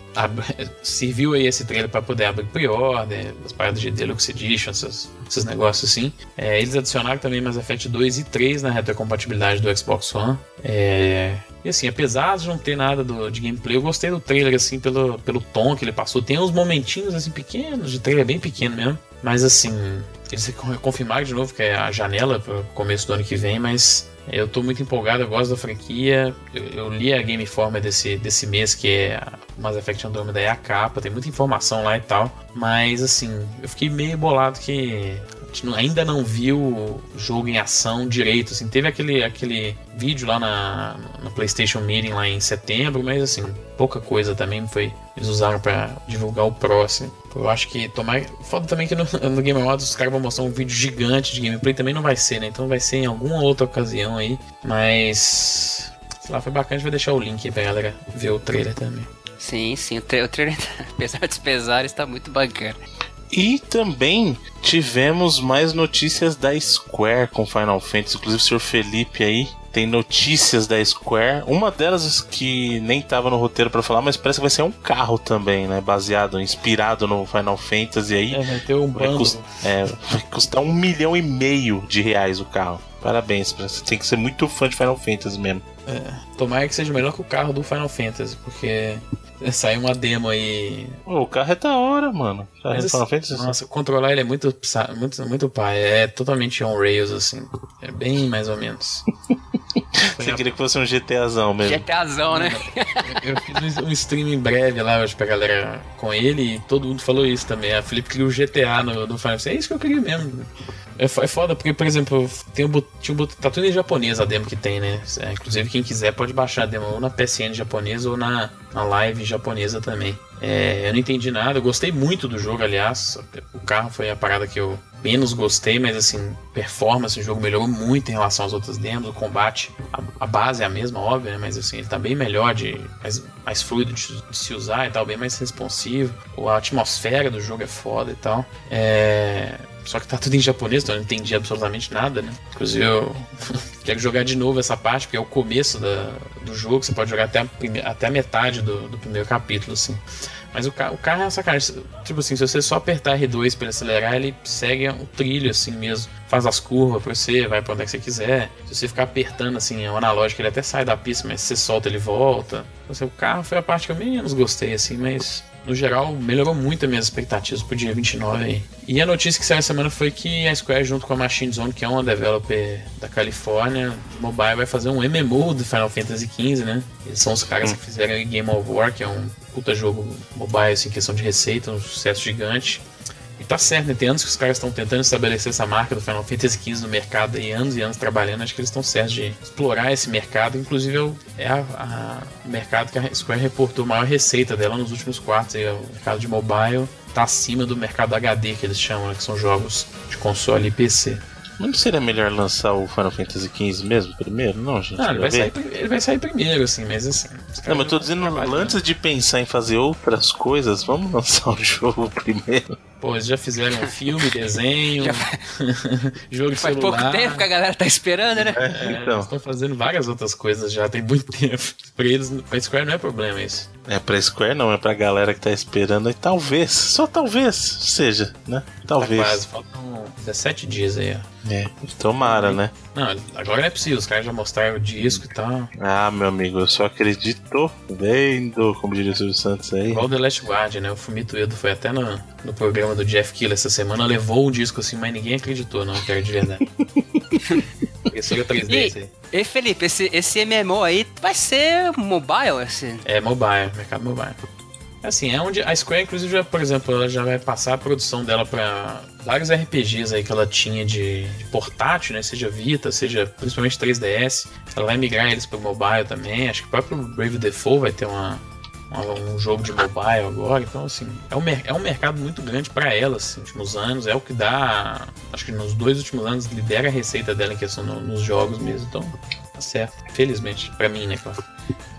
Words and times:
serviu 0.82 1.34
aí 1.34 1.46
esse 1.46 1.64
trailer 1.64 1.88
para 1.88 2.02
poder 2.02 2.26
abrir 2.26 2.46
pre-order, 2.46 3.34
as 3.44 3.52
paradas 3.52 3.80
de 3.80 3.90
Deluxe 3.90 4.30
Edition, 4.30 4.70
esses, 4.70 5.10
esses 5.28 5.44
negócios 5.44 5.90
assim. 5.90 6.12
É, 6.36 6.60
eles 6.60 6.74
adicionaram 6.76 7.18
também 7.18 7.40
Mass 7.40 7.56
Effect 7.56 7.88
2 7.88 8.18
e 8.18 8.24
3 8.24 8.62
na 8.62 8.70
retrocompatibilidade 8.70 9.60
do 9.60 9.76
Xbox 9.76 10.14
One. 10.14 10.38
É, 10.62 11.36
e 11.64 11.68
assim, 11.68 11.88
apesar 11.88 12.36
de 12.36 12.46
não 12.46 12.58
ter 12.58 12.76
nada 12.76 13.02
do, 13.02 13.30
de 13.30 13.40
gameplay, 13.40 13.76
eu 13.76 13.82
gostei 13.82 14.10
do 14.10 14.20
trailer 14.20 14.54
assim 14.54 14.78
pelo, 14.78 15.18
pelo 15.20 15.40
tom 15.40 15.74
que 15.74 15.84
ele 15.84 15.92
passou. 15.92 16.22
Tem 16.22 16.38
uns 16.38 16.50
momentinhos 16.50 17.14
assim 17.14 17.30
pequenos, 17.30 17.90
de 17.90 17.98
trailer 17.98 18.24
bem 18.24 18.38
pequeno 18.38 18.76
mesmo. 18.76 18.98
Mas 19.22 19.42
assim, 19.42 19.72
eles 20.30 20.54
confirmaram 20.82 21.24
de 21.24 21.32
novo 21.32 21.54
que 21.54 21.62
é 21.62 21.74
a 21.74 21.90
janela 21.90 22.38
para 22.38 22.58
o 22.60 22.64
começo 22.74 23.06
do 23.06 23.14
ano 23.14 23.24
que 23.24 23.36
vem, 23.36 23.58
mas 23.58 24.10
eu 24.30 24.48
tô 24.48 24.62
muito 24.62 24.82
empolgado, 24.82 25.22
eu 25.22 25.28
gosto 25.28 25.50
da 25.50 25.56
franquia. 25.56 26.34
Eu, 26.52 26.64
eu, 26.64 26.88
li 26.88 27.12
a 27.12 27.20
Game 27.22 27.42
Informer 27.42 27.82
desse, 27.82 28.16
desse 28.16 28.46
mês, 28.46 28.74
que 28.74 28.88
é 28.88 29.20
Mass 29.58 29.76
Effect 29.76 30.06
Andromeda 30.06 30.40
é 30.40 30.48
a 30.48 30.56
capa, 30.56 31.00
tem 31.00 31.12
muita 31.12 31.28
informação 31.28 31.84
lá 31.84 31.96
e 31.96 32.00
tal. 32.00 32.30
Mas 32.54 33.02
assim, 33.02 33.46
eu 33.62 33.68
fiquei 33.68 33.90
meio 33.90 34.16
bolado 34.16 34.58
que 34.58 35.16
ainda 35.74 36.04
não 36.04 36.24
viu 36.24 36.58
o 36.58 37.00
jogo 37.16 37.48
em 37.48 37.58
ação 37.58 38.08
direito. 38.08 38.52
Assim, 38.52 38.68
teve 38.68 38.88
aquele, 38.88 39.22
aquele 39.22 39.76
vídeo 39.96 40.26
lá 40.26 40.38
na, 40.38 40.96
na 41.22 41.30
PlayStation 41.30 41.80
Meeting 41.80 42.10
lá 42.10 42.28
em 42.28 42.40
setembro, 42.40 43.02
mas 43.02 43.22
assim, 43.22 43.44
pouca 43.76 44.00
coisa 44.00 44.34
também 44.34 44.66
foi. 44.66 44.92
Eles 45.16 45.28
usaram 45.28 45.60
para 45.60 45.90
divulgar 46.08 46.46
o 46.46 46.52
próximo. 46.52 47.12
Eu 47.34 47.48
acho 47.48 47.68
que 47.68 47.88
tomar. 47.88 48.22
Foda 48.42 48.66
também 48.66 48.86
que 48.86 48.94
no, 48.94 49.04
no 49.30 49.42
Game 49.42 49.60
Awards 49.60 49.88
os 49.88 49.96
caras 49.96 50.12
vão 50.12 50.20
mostrar 50.20 50.44
um 50.44 50.50
vídeo 50.50 50.74
gigante 50.74 51.34
de 51.34 51.40
gameplay, 51.40 51.74
também 51.74 51.94
não 51.94 52.02
vai 52.02 52.16
ser, 52.16 52.40
né? 52.40 52.46
Então 52.46 52.68
vai 52.68 52.80
ser 52.80 52.98
em 52.98 53.06
alguma 53.06 53.40
outra 53.40 53.64
ocasião 53.64 54.16
aí. 54.16 54.38
Mas. 54.64 55.92
Sei 56.20 56.32
lá, 56.32 56.40
foi 56.40 56.50
bacana, 56.50 56.76
a 56.76 56.78
gente 56.78 56.84
vai 56.84 56.90
deixar 56.90 57.12
o 57.12 57.20
link 57.20 57.46
aí 57.46 57.52
pra 57.52 57.62
galera 57.62 57.94
ver 58.14 58.30
o 58.30 58.38
trailer 58.38 58.74
também. 58.74 59.06
Sim, 59.38 59.76
sim, 59.76 59.98
o, 59.98 60.00
tra 60.00 60.24
o 60.24 60.28
trailer, 60.28 60.56
apesar 60.94 61.26
dos 61.26 61.36
pesares, 61.36 61.92
tá 61.92 62.06
muito 62.06 62.30
bacana. 62.30 62.76
E 63.36 63.58
também 63.58 64.36
tivemos 64.62 65.40
mais 65.40 65.72
notícias 65.72 66.36
da 66.36 66.58
Square 66.58 67.28
com 67.28 67.46
Final 67.46 67.80
Fantasy. 67.80 68.16
Inclusive 68.16 68.42
o 68.42 68.46
senhor 68.46 68.60
Felipe 68.60 69.24
aí 69.24 69.48
tem 69.74 69.86
notícias 69.88 70.68
da 70.68 70.82
Square. 70.82 71.42
Uma 71.48 71.68
delas 71.72 72.20
que 72.20 72.78
nem 72.80 73.02
tava 73.02 73.28
no 73.28 73.36
roteiro 73.36 73.68
para 73.68 73.82
falar, 73.82 74.00
mas 74.00 74.16
parece 74.16 74.38
que 74.38 74.42
vai 74.42 74.50
ser 74.50 74.62
um 74.62 74.70
carro 74.70 75.18
também, 75.18 75.66
né? 75.66 75.80
Baseado, 75.80 76.40
inspirado 76.40 77.08
no 77.08 77.26
Final 77.26 77.56
Fantasy 77.56 78.14
aí. 78.14 78.34
É, 78.36 78.42
vai 78.42 78.60
ter 78.60 78.74
um 78.74 78.92
vai, 78.92 79.12
cust 79.16 79.38
é, 79.64 79.84
vai 79.84 80.22
custar 80.30 80.62
um 80.62 80.72
milhão 80.72 81.16
e 81.16 81.22
meio 81.22 81.84
de 81.88 82.00
reais 82.00 82.38
o 82.38 82.44
carro. 82.44 82.80
Parabéns, 83.02 83.52
você 83.52 83.84
tem 83.84 83.98
que 83.98 84.06
ser 84.06 84.16
muito 84.16 84.48
fã 84.48 84.68
de 84.68 84.76
Final 84.76 84.96
Fantasy 84.96 85.38
mesmo. 85.38 85.60
É, 85.86 86.36
tomara 86.38 86.66
que 86.66 86.74
seja 86.74 86.92
melhor 86.92 87.12
que 87.12 87.20
o 87.20 87.24
carro 87.24 87.52
do 87.52 87.62
Final 87.62 87.88
Fantasy, 87.88 88.36
porque 88.44 88.96
Saiu 89.52 89.80
uma 89.80 89.94
demo 89.94 90.28
aí. 90.28 90.88
O 91.04 91.26
carro 91.26 91.52
é 91.52 91.54
da 91.54 91.76
hora, 91.76 92.12
mano. 92.12 92.48
Mas, 92.62 92.90
Final 92.90 93.06
Fantasy. 93.06 93.36
Nossa, 93.36 93.66
controlar 93.66 94.12
ele 94.12 94.20
é 94.20 94.24
muito, 94.24 94.54
muito, 94.96 95.28
muito 95.28 95.48
pai. 95.48 95.82
É 95.82 96.06
totalmente 96.06 96.62
on 96.62 96.78
rails, 96.78 97.10
assim. 97.10 97.46
É 97.82 97.90
bem 97.90 98.28
mais 98.28 98.48
ou 98.48 98.56
menos. 98.56 99.04
Você 100.16 100.32
queria 100.32 100.52
que 100.52 100.58
fosse 100.58 100.78
um 100.78 100.84
GTAzão 100.84 101.52
mesmo. 101.52 101.76
GTAzão, 101.76 102.38
né? 102.38 102.52
Eu, 103.22 103.36
fiz 103.40 103.76
um 103.78 103.90
stream 103.90 104.28
em 104.28 104.38
breve 104.38 104.80
lá 104.82 105.00
hoje 105.00 105.14
pra 105.14 105.26
galera 105.26 105.80
com 105.96 106.14
ele 106.14 106.54
e 106.54 106.58
todo 106.60 106.86
mundo 106.86 107.02
falou 107.02 107.26
isso 107.26 107.46
também. 107.46 107.74
A 107.74 107.82
Felipe 107.82 108.08
criou 108.08 108.28
o 108.28 108.32
GTA 108.32 108.82
no, 108.82 109.06
no 109.06 109.18
Final 109.18 109.18
Fantasy. 109.18 109.48
É 109.50 109.54
isso 109.54 109.68
que 109.68 109.74
eu 109.74 109.78
queria 109.78 110.00
mesmo. 110.00 110.44
É, 110.98 111.04
é 111.04 111.26
foda 111.26 111.54
porque, 111.54 111.72
por 111.72 111.86
exemplo, 111.86 112.30
tem 112.54 112.64
um, 112.64 112.82
tinha 113.00 113.16
um, 113.16 113.26
tá 113.26 113.50
tudo 113.50 113.66
em 113.66 113.72
japonês 113.72 114.20
a 114.20 114.24
demo 114.24 114.46
que 114.46 114.56
tem, 114.56 114.80
né? 114.80 115.00
É, 115.18 115.32
inclusive, 115.32 115.68
quem 115.68 115.82
quiser 115.82 116.12
pode 116.12 116.32
baixar 116.32 116.64
a 116.64 116.66
demo 116.66 116.86
ou 116.86 117.00
na 117.00 117.10
PSN 117.10 117.52
japonesa 117.52 118.10
ou 118.10 118.16
na, 118.16 118.50
na 118.72 118.82
live 118.84 119.24
japonesa 119.24 119.80
também. 119.80 120.18
É, 120.40 120.88
eu 120.88 120.92
não 120.92 120.98
entendi 120.98 121.30
nada, 121.30 121.58
eu 121.58 121.62
gostei 121.62 121.90
muito 121.90 122.28
do 122.28 122.38
jogo, 122.38 122.62
aliás. 122.62 123.18
O 123.52 123.60
carro 123.60 123.90
foi 123.90 124.10
a 124.10 124.16
parada 124.16 124.46
que 124.46 124.60
eu 124.60 124.78
menos 125.02 125.32
gostei, 125.32 125.78
mas 125.78 125.96
assim, 125.96 126.34
performance, 126.52 127.18
o 127.18 127.22
jogo 127.22 127.40
melhorou 127.40 127.68
muito 127.68 128.10
em 128.10 128.12
relação 128.12 128.46
às 128.46 128.52
outras 128.52 128.78
demos. 128.78 129.08
O 129.08 129.12
combate, 129.12 129.70
a, 129.92 130.02
a 130.20 130.26
base 130.26 130.62
é 130.62 130.66
a 130.66 130.68
mesma, 130.68 131.00
óbvio, 131.00 131.30
né? 131.30 131.38
Mas 131.38 131.56
assim, 131.56 131.78
ele 131.78 131.86
tá 131.86 131.98
bem 131.98 132.14
melhor, 132.14 132.54
de, 132.54 132.80
mais, 133.02 133.22
mais 133.44 133.62
fluido 133.62 133.92
de, 133.92 134.20
de, 134.20 134.36
se 134.36 134.54
usar 134.54 134.86
e 134.86 134.90
tal, 134.90 135.04
bem 135.04 135.16
mais 135.16 135.38
responsivo. 135.38 136.14
A 136.48 136.56
atmosfera 136.56 137.30
do 137.30 137.40
jogo 137.40 137.62
é 137.62 137.66
foda 137.66 138.12
e 138.12 138.16
tal. 138.16 138.44
É 138.70 139.58
só 139.84 140.00
que 140.00 140.08
tá 140.08 140.16
tudo 140.16 140.34
em 140.34 140.40
japonês, 140.40 140.82
então 140.82 140.94
eu 140.94 140.98
não 140.98 141.04
entendi 141.04 141.34
absolutamente 141.34 141.92
nada, 141.92 142.22
né? 142.22 142.32
Inclusive 142.52 142.84
eu 142.84 143.14
quero 143.84 143.98
jogar 143.98 144.24
de 144.24 144.36
novo 144.36 144.60
essa 144.60 144.76
parte, 144.76 145.06
porque 145.06 145.16
é 145.16 145.20
o 145.20 145.24
começo 145.24 145.78
da, 145.78 146.12
do 146.42 146.54
jogo, 146.54 146.82
você 146.82 146.92
pode 146.92 147.10
jogar 147.10 147.24
até 147.24 147.40
a, 147.40 147.46
até 147.84 148.06
a 148.06 148.10
metade 148.10 148.62
do, 148.62 148.88
do 148.88 148.98
primeiro 148.98 149.28
capítulo, 149.28 149.74
assim. 149.74 149.96
Mas 150.54 150.66
o, 150.66 150.68
o 150.68 150.98
carro 150.98 151.22
é 151.22 151.30
sacanagem. 151.30 151.82
Tipo 152.04 152.20
assim, 152.20 152.36
se 152.36 152.46
você 152.46 152.62
só 152.62 152.76
apertar 152.76 153.18
R2 153.18 153.58
para 153.58 153.68
acelerar, 153.70 154.14
ele 154.14 154.32
segue 154.44 154.88
o 154.88 155.04
trilho 155.04 155.50
assim 155.50 155.72
mesmo. 155.72 156.12
Faz 156.28 156.46
as 156.46 156.60
curvas 156.60 157.02
pra 157.02 157.12
você, 157.12 157.48
vai 157.48 157.60
pra 157.60 157.74
onde 157.74 157.82
é 157.82 157.84
que 157.84 157.90
você 157.90 157.98
quiser. 157.98 158.50
Se 158.66 158.76
você 158.76 158.86
ficar 158.86 159.02
apertando 159.02 159.56
assim, 159.56 159.84
o 159.88 159.96
analógico, 159.96 160.40
ele 160.40 160.48
até 160.48 160.62
sai 160.62 160.84
da 160.84 160.96
pista, 160.96 161.26
mas 161.26 161.40
se 161.40 161.48
você 161.48 161.56
solta, 161.56 161.88
ele 161.88 161.98
volta. 161.98 162.64
Então, 162.84 162.92
assim, 162.92 163.04
o 163.04 163.10
carro 163.10 163.42
foi 163.42 163.58
a 163.58 163.62
parte 163.62 163.86
que 163.86 163.92
eu 163.92 163.96
menos 163.96 164.32
gostei, 164.32 164.74
assim, 164.74 164.96
mas 164.96 165.42
no 165.66 165.74
geral, 165.74 166.12
melhorou 166.12 166.54
muito 166.54 166.84
as 166.84 166.90
minhas 166.90 167.04
expectativas 167.06 167.62
pro 167.62 167.76
dia 167.76 167.94
29 167.94 168.44
aí. 168.44 168.62
E 168.86 169.00
a 169.00 169.06
notícia 169.06 169.40
que 169.40 169.46
saiu 169.46 169.58
essa 169.58 169.68
semana 169.68 169.88
foi 169.88 170.10
que 170.10 170.46
a 170.46 170.54
Square, 170.54 170.84
junto 170.84 171.06
com 171.06 171.14
a 171.14 171.16
Machine 171.16 171.52
Zone, 171.52 171.72
que 171.72 171.84
é 171.84 171.88
uma 171.88 172.02
developer 172.02 172.80
da 173.00 173.08
Califórnia, 173.08 173.92
mobile, 174.20 174.56
vai 174.56 174.66
fazer 174.66 174.90
um 174.90 175.02
MMO 175.02 175.54
do 175.54 175.64
Final 175.64 175.88
Fantasy 175.88 176.26
XV, 176.26 176.64
né? 176.64 176.82
Eles 177.06 177.18
são 177.18 177.32
os 177.32 177.42
caras 177.42 177.72
que 177.72 177.78
fizeram 177.78 178.14
Game 178.28 178.48
of 178.50 178.70
War, 178.70 178.92
que 178.92 179.02
é 179.02 179.08
um 179.08 179.26
puta 179.54 179.74
jogo 179.74 180.06
mobile, 180.36 180.72
assim, 180.72 180.90
questão 180.90 181.14
de 181.14 181.22
receita, 181.22 181.70
um 181.70 181.80
sucesso 181.80 182.22
gigante. 182.22 182.82
E 183.44 183.46
tá 183.46 183.58
certo, 183.58 183.88
né? 183.88 183.94
Tem 183.94 184.08
anos 184.08 184.22
que 184.22 184.28
os 184.30 184.36
caras 184.36 184.56
estão 184.56 184.70
tentando 184.70 185.02
estabelecer 185.02 185.50
essa 185.50 185.66
marca 185.66 185.94
do 185.94 186.00
Final 186.00 186.24
Fantasy 186.24 186.58
XV 186.58 186.80
no 186.80 186.88
mercado 186.88 187.38
e 187.38 187.52
anos 187.52 187.76
e 187.76 187.82
anos 187.82 187.98
trabalhando. 187.98 188.42
Acho 188.42 188.54
que 188.54 188.60
eles 188.62 188.70
estão 188.70 188.82
certos 188.82 189.12
de 189.12 189.34
explorar 189.42 189.92
esse 189.92 190.08
mercado. 190.08 190.56
Inclusive, 190.56 190.96
é 191.36 191.52
o 192.42 192.48
mercado 192.48 192.90
que 192.90 192.98
a 192.98 193.14
Square 193.14 193.38
reportou 193.38 193.84
a 193.84 193.88
maior 193.88 194.06
receita 194.06 194.56
dela 194.56 194.78
nos 194.78 194.90
últimos 194.90 195.18
quartos. 195.18 195.56
Aí, 195.56 195.68
o 195.68 195.86
mercado 195.92 196.18
de 196.18 196.26
mobile 196.26 196.88
tá 197.12 197.24
acima 197.24 197.66
do 197.66 197.76
mercado 197.76 198.14
HD, 198.14 198.54
que 198.54 198.64
eles 198.64 198.80
chamam, 198.80 199.08
né? 199.08 199.14
Que 199.14 199.22
são 199.22 199.36
jogos 199.36 199.86
de 200.08 200.16
console 200.16 200.68
e 200.68 200.70
PC. 200.70 201.18
Mas 201.58 201.68
não 201.68 201.74
seria 201.74 202.00
melhor 202.00 202.32
lançar 202.32 202.72
o 202.72 202.88
Final 202.88 203.10
Fantasy 203.10 203.50
XV 203.54 203.86
mesmo 203.86 204.16
primeiro? 204.16 204.58
Não, 204.58 204.82
gente. 204.82 204.98
Não, 204.98 205.10
ele 205.10 205.18
vai, 205.20 205.30
sair, 205.30 205.52
ele 205.70 205.88
vai, 205.88 206.00
sair, 206.00 206.18
primeiro, 206.18 206.64
assim, 206.64 206.84
mas 206.84 207.06
assim. 207.06 207.28
Não, 207.66 207.76
mas 207.76 207.84
eu 207.84 207.90
tô 207.90 207.98
dizendo, 207.98 208.26
antes 208.56 208.82
de 208.82 208.94
pensar 208.94 209.40
em 209.40 209.46
fazer 209.46 209.76
outras 209.76 210.32
coisas, 210.32 210.82
vamos 210.82 211.12
lançar 211.12 211.50
o 211.50 211.56
jogo 211.62 212.10
primeiro. 212.10 212.76
Pô, 213.04 213.14
eles 213.14 213.26
já 213.26 213.36
fizeram 213.36 213.82
um 213.82 213.86
filme, 213.86 214.28
desenho, 214.32 215.04
jogo 216.32 216.52
de 216.52 216.56
Faz 216.56 216.74
celular. 216.74 216.98
pouco 217.02 217.12
tempo 217.18 217.36
que 217.36 217.42
a 217.42 217.46
galera 217.46 217.74
tá 217.74 217.84
esperando, 217.84 218.42
né? 218.42 218.54
É, 218.56 218.92
então. 218.92 219.12
Eles 219.12 219.24
estão 219.24 219.38
fazendo 219.38 219.74
várias 219.74 220.08
outras 220.08 220.34
coisas 220.34 220.72
já, 220.72 220.88
tem 220.88 221.02
muito 221.02 221.26
tempo. 221.38 221.62
Pra 221.94 222.06
eles, 222.06 222.32
pra 222.48 222.58
Square 222.58 222.86
não 222.86 222.94
é 222.94 222.98
problema 222.98 223.42
isso. 223.42 223.70
É, 223.86 223.98
pra 223.98 224.20
Square 224.20 224.54
não, 224.54 224.72
é 224.72 224.78
pra 224.78 224.94
galera 224.94 225.34
que 225.34 225.40
tá 225.40 225.50
esperando 225.50 226.08
e 226.10 226.14
talvez, 226.14 226.70
só 226.70 227.06
talvez 227.06 227.54
seja, 227.54 228.32
né? 228.46 228.62
Talvez. 228.86 229.20
Tá 229.20 229.28
quase, 229.28 229.46
faltam 229.46 230.04
17 230.18 230.66
dias 230.66 230.96
aí, 230.96 231.14
ó. 231.14 231.34
É, 231.52 231.66
tomara, 231.98 232.52
né? 232.52 232.70
Não, 232.94 233.14
agora 233.34 233.58
não 233.58 233.66
é 233.66 233.70
possível, 233.70 233.98
os 233.98 234.06
caras 234.06 234.24
já 234.24 234.32
mostraram 234.32 234.76
o 234.76 234.80
disco 234.80 235.26
e 235.26 235.28
tal. 235.28 235.68
Ah, 235.78 236.10
meu 236.10 236.28
amigo, 236.28 236.60
eu 236.60 236.66
só 236.66 236.86
acredito 236.86 237.70
vendo, 237.90 238.74
como 238.80 238.94
diria 238.94 239.12
o 239.12 239.16
Silvio 239.16 239.34
Santos 239.34 239.72
aí. 239.74 239.90
Igual 239.90 240.08
The 240.08 240.18
Last 240.18 240.42
Guard, 240.42 240.74
né? 240.76 240.90
O 240.90 240.96
Fumito 240.96 241.36
Edo 241.36 241.54
foi 241.54 241.72
até 241.72 241.92
no, 241.92 242.18
no 242.42 242.54
programa 242.54 242.94
do 242.94 243.04
Jeff 243.04 243.34
Killer 243.34 243.52
essa 243.52 243.68
semana, 243.68 244.06
levou 244.06 244.46
o 244.46 244.50
disco 244.50 244.80
assim, 244.80 244.96
mas 244.96 245.12
ninguém 245.12 245.34
acreditou, 245.34 245.84
não, 245.84 245.94
que 246.00 246.10
era 246.10 246.22
de 246.22 246.32
verdade. 246.32 246.68
Impressora 248.04 248.44
3D. 248.44 249.08
E, 249.32 249.40
e 249.40 249.44
Felipe, 249.44 249.86
esse, 249.86 250.10
esse 250.12 250.44
MMO 250.44 250.82
aí 250.82 251.06
vai 251.20 251.34
ser 251.34 251.92
mobile? 251.96 252.62
Esse? 252.62 252.98
É 253.04 253.20
mobile, 253.20 253.70
mercado 253.76 254.04
mobile. 254.04 254.34
Assim, 255.04 255.34
é 255.34 255.40
onde 255.40 255.60
a 255.60 255.76
Square, 255.76 256.04
inclusive, 256.04 256.32
já, 256.32 256.42
por 256.42 256.62
exemplo, 256.62 256.94
ela 256.94 257.06
já 257.06 257.22
vai 257.22 257.38
passar 257.38 257.74
a 257.74 257.78
produção 257.78 258.24
dela 258.24 258.46
para 258.46 259.02
vários 259.22 259.50
RPGs 259.50 260.14
aí 260.14 260.24
que 260.24 260.32
ela 260.32 260.46
tinha 260.46 260.82
de, 260.82 261.24
de, 261.24 261.44
portátil, 261.52 262.14
né? 262.14 262.22
Seja 262.22 262.48
Vita, 262.48 262.90
seja 262.90 263.26
principalmente 263.26 263.78
3DS. 263.78 264.46
Ela 264.74 264.86
vai 264.86 264.96
migrar 264.96 265.30
eles 265.30 265.44
para 265.44 265.58
mobile 265.58 266.04
também. 266.08 266.48
Acho 266.48 266.62
que 266.62 266.68
o 266.68 266.70
próprio 266.70 266.96
Brave 266.96 267.36
Default 267.36 267.80
vai 267.80 267.92
ter 267.92 268.06
uma, 268.06 268.40
um 269.00 269.38
jogo 269.38 269.62
de 269.62 269.72
mobile 269.72 270.26
agora. 270.26 270.62
Então, 270.62 270.84
assim, 270.84 271.08
é 271.30 271.36
um, 271.36 271.42
é 271.64 271.72
um 271.72 271.78
mercado 271.78 272.20
muito 272.20 272.42
grande 272.42 272.70
para 272.70 272.94
ela, 272.94 273.16
assim, 273.16 273.40
nos 273.40 273.48
últimos 273.50 273.76
anos. 273.76 274.06
É 274.06 274.14
o 274.14 274.20
que 274.20 274.32
dá, 274.32 275.08
acho 275.32 275.44
que 275.44 275.52
nos 275.52 275.74
dois 275.74 275.98
últimos 275.98 276.26
anos, 276.26 276.46
lidera 276.46 276.88
a 276.88 276.90
receita 276.90 277.34
dela 277.34 277.54
em 277.54 277.56
questão 277.56 277.84
no, 277.84 278.00
nos 278.00 278.20
jogos 278.20 278.58
mesmo. 278.58 278.86
Então, 278.88 279.02
tá 279.52 279.60
certo. 279.60 279.94
Felizmente, 280.12 280.70
para 280.76 280.88
mim, 280.88 281.06
né, 281.06 281.16
claro. 281.16 281.42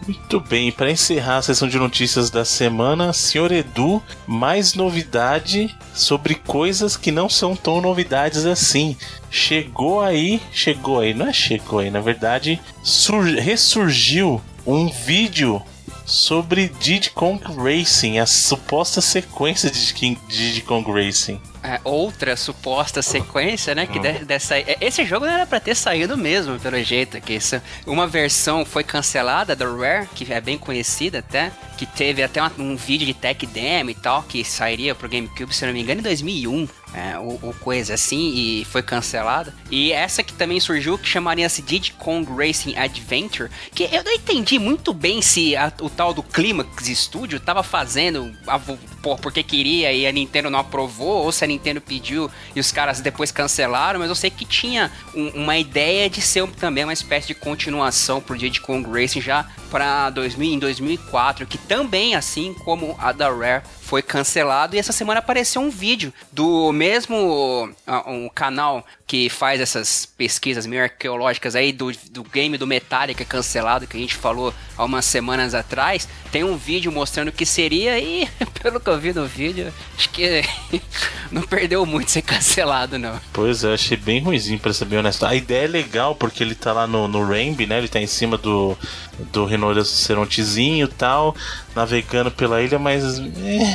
Muito 0.07 0.39
bem, 0.39 0.71
para 0.71 0.91
encerrar 0.91 1.37
a 1.37 1.41
sessão 1.41 1.67
de 1.67 1.79
notícias 1.79 2.29
da 2.29 2.45
semana, 2.45 3.11
senhor 3.11 3.51
Edu, 3.51 4.01
mais 4.27 4.75
novidade 4.75 5.75
sobre 5.95 6.35
coisas 6.35 6.95
que 6.95 7.11
não 7.11 7.27
são 7.27 7.55
tão 7.55 7.81
novidades 7.81 8.45
assim. 8.45 8.95
Chegou 9.31 10.01
aí, 10.01 10.39
chegou 10.51 10.99
aí, 10.99 11.13
não 11.15 11.27
é 11.27 11.33
chegou 11.33 11.79
aí, 11.79 11.89
na 11.89 12.01
verdade, 12.01 12.61
ressurgiu 13.41 14.39
um 14.65 14.89
vídeo 14.89 15.61
sobre 16.05 16.69
Diddy 16.79 17.09
Kong 17.09 17.41
Racing, 17.57 18.19
a 18.19 18.25
suposta 18.25 19.01
sequência 19.01 19.69
de 19.69 19.93
Diddy 20.27 20.61
Kong 20.61 20.89
Racing. 20.89 21.39
É, 21.65 21.79
outra 21.83 22.37
suposta 22.37 23.01
sequência, 23.01 23.73
né? 23.73 23.87
Que 23.87 23.99
dessa, 24.23 24.55
é, 24.55 24.77
esse 24.79 25.03
jogo 25.03 25.25
não 25.25 25.33
era 25.33 25.47
pra 25.47 25.59
ter 25.59 25.75
saído 25.75 26.15
mesmo, 26.15 26.59
pelo 26.59 26.81
jeito. 26.83 27.19
Que 27.19 27.33
isso, 27.33 27.59
uma 27.87 28.05
versão 28.05 28.63
foi 28.63 28.83
cancelada 28.83 29.55
da 29.55 29.65
Rare, 29.65 30.07
que 30.13 30.31
é 30.31 30.39
bem 30.39 30.59
conhecida 30.59 31.19
até, 31.19 31.51
que 31.75 31.87
teve 31.87 32.21
até 32.21 32.39
uma, 32.39 32.51
um 32.59 32.75
vídeo 32.75 33.07
de 33.07 33.15
tech 33.15 33.47
demo 33.47 33.89
e 33.89 33.95
tal, 33.95 34.21
que 34.21 34.43
sairia 34.43 34.93
pro 34.93 35.09
GameCube, 35.09 35.55
se 35.55 35.65
não 35.65 35.73
me 35.73 35.81
engano, 35.81 36.01
em 36.01 36.03
2001 36.03 36.67
é, 36.95 37.19
ou, 37.19 37.37
ou, 37.41 37.53
coisa 37.53 37.93
assim, 37.93 38.33
e 38.35 38.65
foi 38.65 38.81
cancelada. 38.81 39.53
E 39.69 39.91
essa 39.91 40.23
que 40.23 40.33
também 40.33 40.59
surgiu, 40.61 40.97
que 40.97 41.07
chamaria-se 41.07 41.61
Diddy 41.61 41.91
Kong 41.93 42.25
Racing 42.31 42.75
Adventure, 42.77 43.49
que 43.73 43.83
eu 43.83 44.03
não 44.03 44.13
entendi 44.13 44.57
muito 44.57 44.93
bem 44.93 45.21
se 45.21 45.55
a, 45.57 45.71
o 45.81 45.89
tal 45.89 46.13
do 46.13 46.23
Climax 46.23 46.85
Studio 46.85 47.39
tava 47.39 47.63
fazendo 47.63 48.33
a, 48.47 48.57
por, 48.57 49.19
porque 49.19 49.43
queria 49.43 49.91
e 49.91 50.07
a 50.07 50.11
Nintendo 50.11 50.49
não 50.49 50.59
aprovou, 50.59 51.25
ou 51.25 51.31
se 51.31 51.43
a 51.43 51.47
Nintendo 51.55 51.81
pediu 51.81 52.29
e 52.55 52.59
os 52.59 52.71
caras 52.71 53.01
depois 53.01 53.31
cancelaram, 53.31 53.99
mas 53.99 54.09
eu 54.09 54.15
sei 54.15 54.29
que 54.29 54.45
tinha 54.45 54.91
um, 55.13 55.43
uma 55.43 55.57
ideia 55.57 56.09
de 56.09 56.21
ser 56.21 56.47
também 56.47 56.83
uma 56.83 56.93
espécie 56.93 57.27
de 57.27 57.35
continuação 57.35 58.21
pro 58.21 58.37
Diddy 58.37 58.61
Kong 58.61 58.87
Racing 58.89 59.21
já 59.21 59.45
para 59.69 60.09
2000 60.09 60.53
em 60.53 60.59
2004, 60.59 61.45
que 61.45 61.57
também 61.57 62.15
assim 62.15 62.53
como 62.53 62.95
a 62.99 63.11
da 63.11 63.29
Rare 63.29 63.63
foi 63.85 64.01
cancelado 64.01 64.75
e 64.75 64.79
essa 64.79 64.91
semana 64.91 65.19
apareceu 65.19 65.61
um 65.61 65.69
vídeo 65.69 66.11
do 66.31 66.71
mesmo 66.71 67.69
uh, 67.87 68.09
um 68.09 68.27
canal 68.27 68.83
que 69.05 69.29
faz 69.29 69.61
essas 69.61 70.07
pesquisas 70.17 70.65
meio 70.65 70.81
arqueológicas 70.81 71.55
aí 71.55 71.71
do, 71.71 71.91
do 72.09 72.23
game 72.23 72.57
do 72.57 72.65
Metallica 72.65 73.23
cancelado 73.23 73.85
que 73.85 73.95
a 73.95 73.99
gente 73.99 74.15
falou 74.15 74.51
há 74.75 74.83
umas 74.83 75.05
semanas 75.05 75.53
atrás. 75.53 76.07
Tem 76.31 76.43
um 76.43 76.57
vídeo 76.57 76.91
mostrando 76.91 77.27
o 77.27 77.31
que 77.31 77.45
seria 77.45 77.99
e, 77.99 78.27
pelo 78.61 78.79
que 78.79 78.89
eu 78.89 78.99
vi 78.99 79.13
no 79.13 79.27
vídeo, 79.27 79.71
acho 79.95 80.09
que 80.09 80.41
não 81.31 81.43
perdeu 81.43 81.85
muito 81.85 82.09
ser 82.09 82.23
cancelado, 82.23 82.97
não. 82.97 83.21
Pois 83.31 83.63
é, 83.63 83.73
achei 83.73 83.95
bem 83.95 84.19
ruimzinho, 84.19 84.59
pra 84.59 84.73
ser 84.73 84.85
bem 84.85 84.97
honesto. 84.97 85.25
A 85.25 85.35
ideia 85.35 85.65
é 85.65 85.67
legal 85.67 86.15
porque 86.15 86.43
ele 86.43 86.55
tá 86.55 86.73
lá 86.73 86.87
no, 86.87 87.07
no 87.07 87.23
Rainbow, 87.23 87.67
né? 87.67 87.77
Ele 87.77 87.87
tá 87.87 88.01
em 88.01 88.07
cima 88.07 88.37
do, 88.37 88.75
do 89.31 89.45
rinocerontezinho 89.45 90.87
e 90.87 90.91
tal, 90.91 91.35
navegando 91.75 92.31
pela 92.31 92.61
ilha, 92.61 92.79
mas. 92.79 93.19
É, 93.19 93.74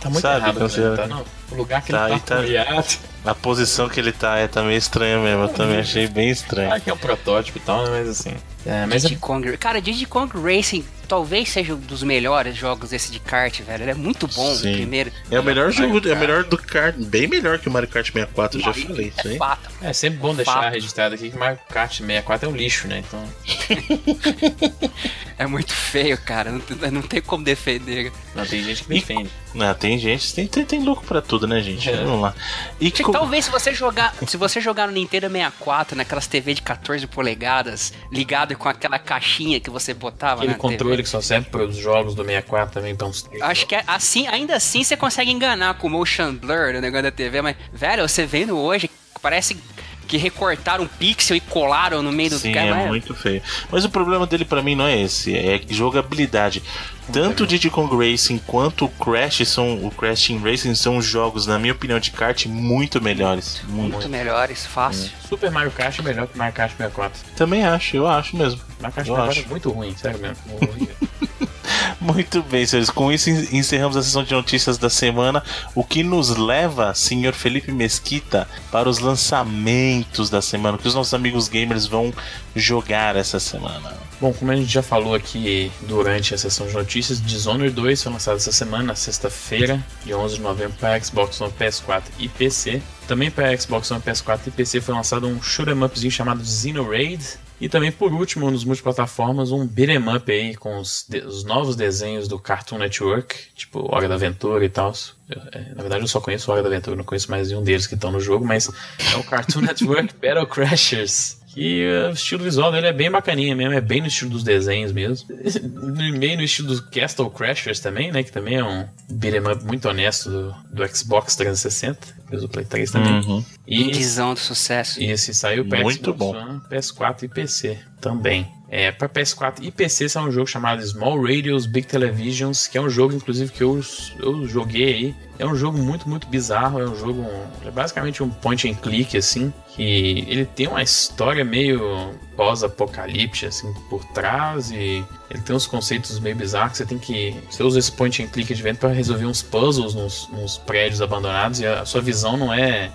tá 0.00 0.10
muito 0.10 0.22
sabe, 0.22 0.36
errado, 0.38 0.60
né? 0.60 0.96
tá, 0.96 1.06
não. 1.06 1.24
O 1.50 1.54
lugar 1.54 1.82
que 1.82 1.92
tá, 1.92 2.10
ele 2.10 2.20
tá, 2.20 2.42
tá 2.42 3.30
A 3.30 3.34
posição 3.34 3.88
que 3.88 4.00
ele 4.00 4.12
tá 4.12 4.36
é, 4.36 4.48
tá 4.48 4.62
meio 4.62 4.76
estranha 4.76 5.18
mesmo. 5.18 5.44
Eu 5.44 5.48
também 5.48 5.78
achei 5.78 6.08
bem 6.08 6.30
estranho. 6.30 6.72
Ah, 6.72 6.80
que 6.80 6.90
é 6.90 6.92
um 6.92 6.98
protótipo 6.98 7.58
e 7.58 7.60
tal, 7.60 7.84
né, 7.84 7.90
mas 7.90 8.08
assim. 8.08 8.34
É, 8.64 8.84
mas 8.84 9.02
Diddy 9.02 9.16
Kong. 9.16 9.56
Cara, 9.56 9.80
Diddy 9.80 10.06
Kong 10.06 10.32
Racing 10.34 10.84
talvez 11.06 11.48
seja 11.48 11.74
um 11.74 11.78
dos 11.78 12.02
melhores 12.02 12.56
jogos 12.56 12.92
esse 12.92 13.10
de 13.10 13.20
kart, 13.20 13.60
velho. 13.62 13.84
Ele 13.84 13.90
é 13.92 13.94
muito 13.94 14.26
bom, 14.26 14.54
Sim. 14.54 14.72
primeiro. 14.72 15.12
É 15.30 15.38
o 15.38 15.42
melhor 15.44 15.70
jogo, 15.70 16.06
é 16.08 16.12
o 16.12 16.18
melhor 16.18 16.44
do 16.44 16.58
kart, 16.58 16.96
bem 16.96 17.26
melhor 17.28 17.58
que 17.58 17.68
o 17.68 17.72
Mario 17.72 17.88
Kart 17.88 18.06
64, 18.06 18.60
já 18.60 18.74
falei 18.74 19.12
isso. 19.16 19.28
É, 19.28 19.88
é 19.88 19.92
sempre 19.92 20.18
bom 20.18 20.34
deixar 20.34 20.54
fato. 20.54 20.72
registrado 20.72 21.14
aqui 21.14 21.30
que 21.30 21.36
o 21.36 21.38
Mario 21.38 21.58
Kart 21.68 21.92
64 21.92 22.48
é 22.48 22.52
um 22.52 22.56
lixo, 22.56 22.88
né? 22.88 23.04
Então. 23.06 23.22
é 25.38 25.46
muito 25.46 25.72
feio, 25.72 26.18
cara. 26.18 26.50
Não, 26.50 26.60
não 26.90 27.02
tem 27.02 27.22
como 27.22 27.44
defender. 27.44 28.12
Não, 28.34 28.44
tem 28.44 28.62
gente 28.64 28.82
que 28.82 28.88
defende. 28.88 29.30
E, 29.54 29.58
não, 29.58 29.72
tem 29.74 29.85
gente, 29.98 30.34
tem, 30.34 30.46
tem, 30.46 30.64
tem 30.64 30.84
louco 30.84 31.04
pra 31.04 31.20
tudo, 31.20 31.46
né, 31.46 31.60
gente? 31.60 31.88
É. 31.88 31.96
Vamos 31.96 32.22
lá. 32.22 32.34
E 32.80 32.90
que, 32.90 33.02
Talvez 33.10 33.44
se 33.44 33.50
você 33.50 33.74
jogar. 33.74 34.14
Se 34.26 34.36
você 34.36 34.60
jogar 34.60 34.86
no 34.86 34.92
Nintendo 34.92 35.28
64, 35.28 35.96
naquelas 35.96 36.26
TV 36.26 36.54
de 36.54 36.62
14 36.62 37.06
polegadas, 37.06 37.92
ligado 38.10 38.56
com 38.56 38.68
aquela 38.68 38.98
caixinha 38.98 39.60
que 39.60 39.70
você 39.70 39.94
botava. 39.94 40.42
Aquele 40.42 40.54
controle 40.56 40.96
TV. 40.96 41.02
que 41.02 41.08
só 41.08 41.20
serve 41.20 41.48
para 41.50 41.64
os 41.64 41.76
jogos 41.76 42.14
do 42.14 42.24
64 42.24 42.74
também, 42.74 42.92
então. 42.92 43.10
Acho 43.42 43.66
que 43.66 43.74
é 43.74 43.84
assim, 43.86 44.26
ainda 44.26 44.56
assim 44.56 44.82
você 44.82 44.96
consegue 44.96 45.30
enganar 45.30 45.74
com 45.74 45.86
o 45.86 45.90
motion 45.90 46.34
blur 46.34 46.72
no 46.72 46.80
negócio 46.80 47.04
da 47.04 47.12
TV, 47.12 47.42
mas, 47.42 47.56
velho, 47.72 48.08
você 48.08 48.24
vendo 48.26 48.56
hoje, 48.58 48.90
parece 49.20 49.56
que 50.06 50.16
recortaram 50.16 50.84
um 50.84 50.86
pixel 50.86 51.36
e 51.36 51.40
colaram 51.40 52.02
no 52.02 52.12
meio 52.12 52.30
Sim, 52.30 52.50
do 52.50 52.54
cara. 52.54 52.82
é 52.82 52.86
muito 52.86 53.14
feio. 53.14 53.42
Mas 53.70 53.84
o 53.84 53.90
problema 53.90 54.26
dele 54.26 54.44
para 54.44 54.62
mim 54.62 54.74
não 54.74 54.86
é 54.86 55.00
esse, 55.00 55.36
é 55.36 55.60
jogabilidade. 55.68 56.62
Tanto 57.12 57.44
o 57.44 57.46
Diddy 57.46 57.70
Kong 57.70 57.94
Racing 57.96 58.38
quanto 58.38 58.86
o 58.86 58.88
Crash 58.88 59.46
são 59.46 59.84
o 59.84 59.90
Crash 59.90 60.26
Team 60.26 60.40
Racing 60.40 60.74
são 60.74 61.00
jogos, 61.00 61.46
na 61.46 61.58
minha 61.58 61.72
opinião, 61.72 62.00
de 62.00 62.10
kart 62.10 62.46
muito 62.46 63.00
melhores. 63.00 63.62
Muito, 63.68 63.92
muito 63.92 64.08
melhores, 64.08 64.66
fácil. 64.66 65.10
É. 65.24 65.28
Super 65.28 65.50
Mario 65.50 65.70
Kart 65.70 65.98
é 65.98 66.02
melhor 66.02 66.26
que 66.26 66.36
Mario 66.36 66.54
Kart 66.54 66.72
64. 66.72 67.20
Também 67.36 67.64
acho, 67.64 67.96
eu 67.96 68.06
acho 68.06 68.36
mesmo. 68.36 68.60
Mario 68.80 68.94
Kart 68.94 69.06
64 69.06 69.42
é 69.42 69.46
muito 69.48 69.70
ruim, 69.70 69.96
sério 69.96 70.18
mesmo. 70.20 70.36
Muito 72.00 72.42
bem, 72.42 72.64
senhores. 72.66 72.90
Com 72.90 73.10
isso 73.10 73.30
encerramos 73.30 73.96
a 73.96 74.02
sessão 74.02 74.22
de 74.22 74.32
notícias 74.32 74.78
da 74.78 74.88
semana, 74.88 75.42
o 75.74 75.82
que 75.82 76.02
nos 76.02 76.36
leva, 76.36 76.94
senhor 76.94 77.32
Felipe 77.32 77.72
Mesquita, 77.72 78.46
para 78.70 78.88
os 78.88 78.98
lançamentos 78.98 80.30
da 80.30 80.40
semana, 80.40 80.78
que 80.78 80.86
os 80.86 80.94
nossos 80.94 81.14
amigos 81.14 81.48
gamers 81.48 81.86
vão 81.86 82.12
jogar 82.54 83.16
essa 83.16 83.40
semana. 83.40 83.94
Bom, 84.20 84.32
como 84.32 84.50
a 84.50 84.56
gente 84.56 84.72
já 84.72 84.82
falou 84.82 85.14
aqui 85.14 85.70
durante 85.82 86.34
a 86.34 86.38
sessão 86.38 86.66
de 86.66 86.72
notícias, 86.72 86.95
Dishonored 87.00 87.74
2 87.74 88.02
foi 88.02 88.12
lançado 88.12 88.36
essa 88.36 88.52
semana, 88.52 88.84
na 88.84 88.94
sexta-feira, 88.94 89.84
de 90.04 90.14
11 90.14 90.36
de 90.36 90.40
novembro, 90.40 90.76
para 90.78 90.98
Xbox 91.00 91.40
One, 91.40 91.52
PS4 91.52 92.02
e 92.18 92.28
PC. 92.28 92.82
Também 93.06 93.30
para 93.30 93.56
Xbox 93.56 93.90
One, 93.90 94.00
PS4 94.00 94.40
e 94.46 94.50
PC 94.50 94.80
foi 94.80 94.94
lançado 94.94 95.26
um 95.26 95.42
shoot'em 95.42 95.82
upzinho 95.82 96.10
chamado 96.10 96.44
Xenoraid, 96.44 97.38
e 97.58 97.68
também, 97.68 97.90
por 97.90 98.12
último, 98.12 98.50
nos 98.50 98.64
multiplataformas, 98.64 99.50
um 99.50 99.66
beat'em 99.66 99.98
up 100.14 100.30
aí 100.30 100.54
com 100.54 100.78
os, 100.78 101.08
os, 101.26 101.42
novos 101.44 101.74
desenhos 101.74 102.28
do 102.28 102.38
Cartoon 102.38 102.78
Network, 102.78 103.34
tipo 103.54 103.94
Hora 103.94 104.06
da 104.06 104.14
Aventura 104.14 104.62
e 104.64 104.68
tal. 104.68 104.92
É, 105.52 105.74
na 105.74 105.80
verdade, 105.80 106.02
eu 106.02 106.08
só 106.08 106.20
conheço 106.20 106.52
Hora 106.52 106.62
da 106.62 106.68
Aventura, 106.68 106.96
não 106.96 107.04
conheço 107.04 107.30
mais 107.30 107.48
nenhum 107.48 107.62
deles 107.62 107.86
que 107.86 107.94
estão 107.94 108.12
no 108.12 108.20
jogo, 108.20 108.44
mas 108.44 108.70
é 109.12 109.16
o 109.16 109.24
Cartoon 109.24 109.62
Network 109.64 110.14
Battle 110.20 110.46
Crashers. 110.46 111.38
E 111.56 111.86
o 112.08 112.12
estilo 112.12 112.44
visual 112.44 112.70
dele 112.70 112.88
é 112.88 112.92
bem 112.92 113.10
bacaninha 113.10 113.56
mesmo, 113.56 113.72
é 113.72 113.80
bem 113.80 114.02
no 114.02 114.08
estilo 114.08 114.30
dos 114.30 114.44
desenhos 114.44 114.92
mesmo. 114.92 115.26
Meio 116.18 116.36
no 116.36 116.42
estilo 116.42 116.68
dos 116.68 116.80
Castle 116.80 117.30
Crashers 117.30 117.80
também, 117.80 118.12
né? 118.12 118.22
Que 118.22 118.30
também 118.30 118.56
é 118.56 118.64
um 118.64 118.86
beat'em 119.10 119.40
up 119.40 119.64
muito 119.64 119.88
honesto 119.88 120.28
do, 120.28 120.54
do 120.70 120.86
Xbox 120.94 121.34
360, 121.34 121.98
do 122.38 122.48
Play 122.48 122.66
3 122.66 122.90
também. 122.90 123.12
Uhum. 123.20 123.44
E 123.66 123.84
Indizão 123.84 124.34
do 124.34 124.40
sucesso. 124.40 125.00
E 125.00 125.10
esse 125.10 125.32
saiu 125.32 125.66
para 125.66 125.78
Xbox 125.90 126.18
bom. 126.18 126.36
One, 126.36 126.60
PS4 126.70 127.22
e 127.22 127.28
PC 127.28 127.78
também. 128.02 128.46
É, 128.68 128.90
para 128.90 129.08
PS4 129.08 129.58
e 129.62 129.70
PC 129.70 130.06
é 130.16 130.20
um 130.20 130.30
jogo 130.30 130.46
chamado 130.46 130.84
Small 130.84 131.22
Radios 131.22 131.66
Big 131.66 131.86
Televisions, 131.86 132.66
que 132.66 132.76
é 132.76 132.80
um 132.80 132.88
jogo, 132.90 133.14
inclusive, 133.14 133.52
que 133.52 133.62
eu, 133.62 133.80
eu 134.18 134.46
joguei 134.48 134.92
aí. 134.92 135.14
É 135.38 135.46
um 135.46 135.54
jogo 135.54 135.78
muito, 135.78 136.08
muito 136.08 136.26
bizarro. 136.26 136.80
É 136.80 136.88
um 136.88 136.96
jogo. 136.96 137.24
É 137.64 137.70
basicamente 137.70 138.22
um 138.22 138.30
point 138.30 138.68
and 138.68 138.74
click, 138.74 139.16
assim. 139.16 139.52
Que 139.68 140.24
ele 140.26 140.44
tem 140.46 140.66
uma 140.66 140.82
história 140.82 141.44
meio 141.44 142.12
pós-apocalipse, 142.36 143.46
assim, 143.46 143.72
por 143.88 144.04
trás. 144.06 144.70
E 144.70 145.04
ele 145.30 145.42
tem 145.44 145.54
uns 145.54 145.66
conceitos 145.66 146.18
meio 146.18 146.34
bizarros. 146.34 146.78
Você 146.78 146.86
tem 146.86 146.98
que. 146.98 147.36
Você 147.48 147.62
usa 147.62 147.78
esse 147.78 147.92
point 147.92 148.20
and 148.22 148.28
click 148.28 148.52
de 148.52 148.62
vento 148.62 148.80
para 148.80 148.88
resolver 148.88 149.26
uns 149.26 149.42
puzzles 149.42 149.94
nos, 149.94 150.28
nos 150.30 150.58
prédios 150.58 151.00
abandonados. 151.00 151.60
E 151.60 151.66
a 151.66 151.84
sua 151.84 152.00
visão 152.00 152.36
não 152.36 152.52
é 152.52 152.90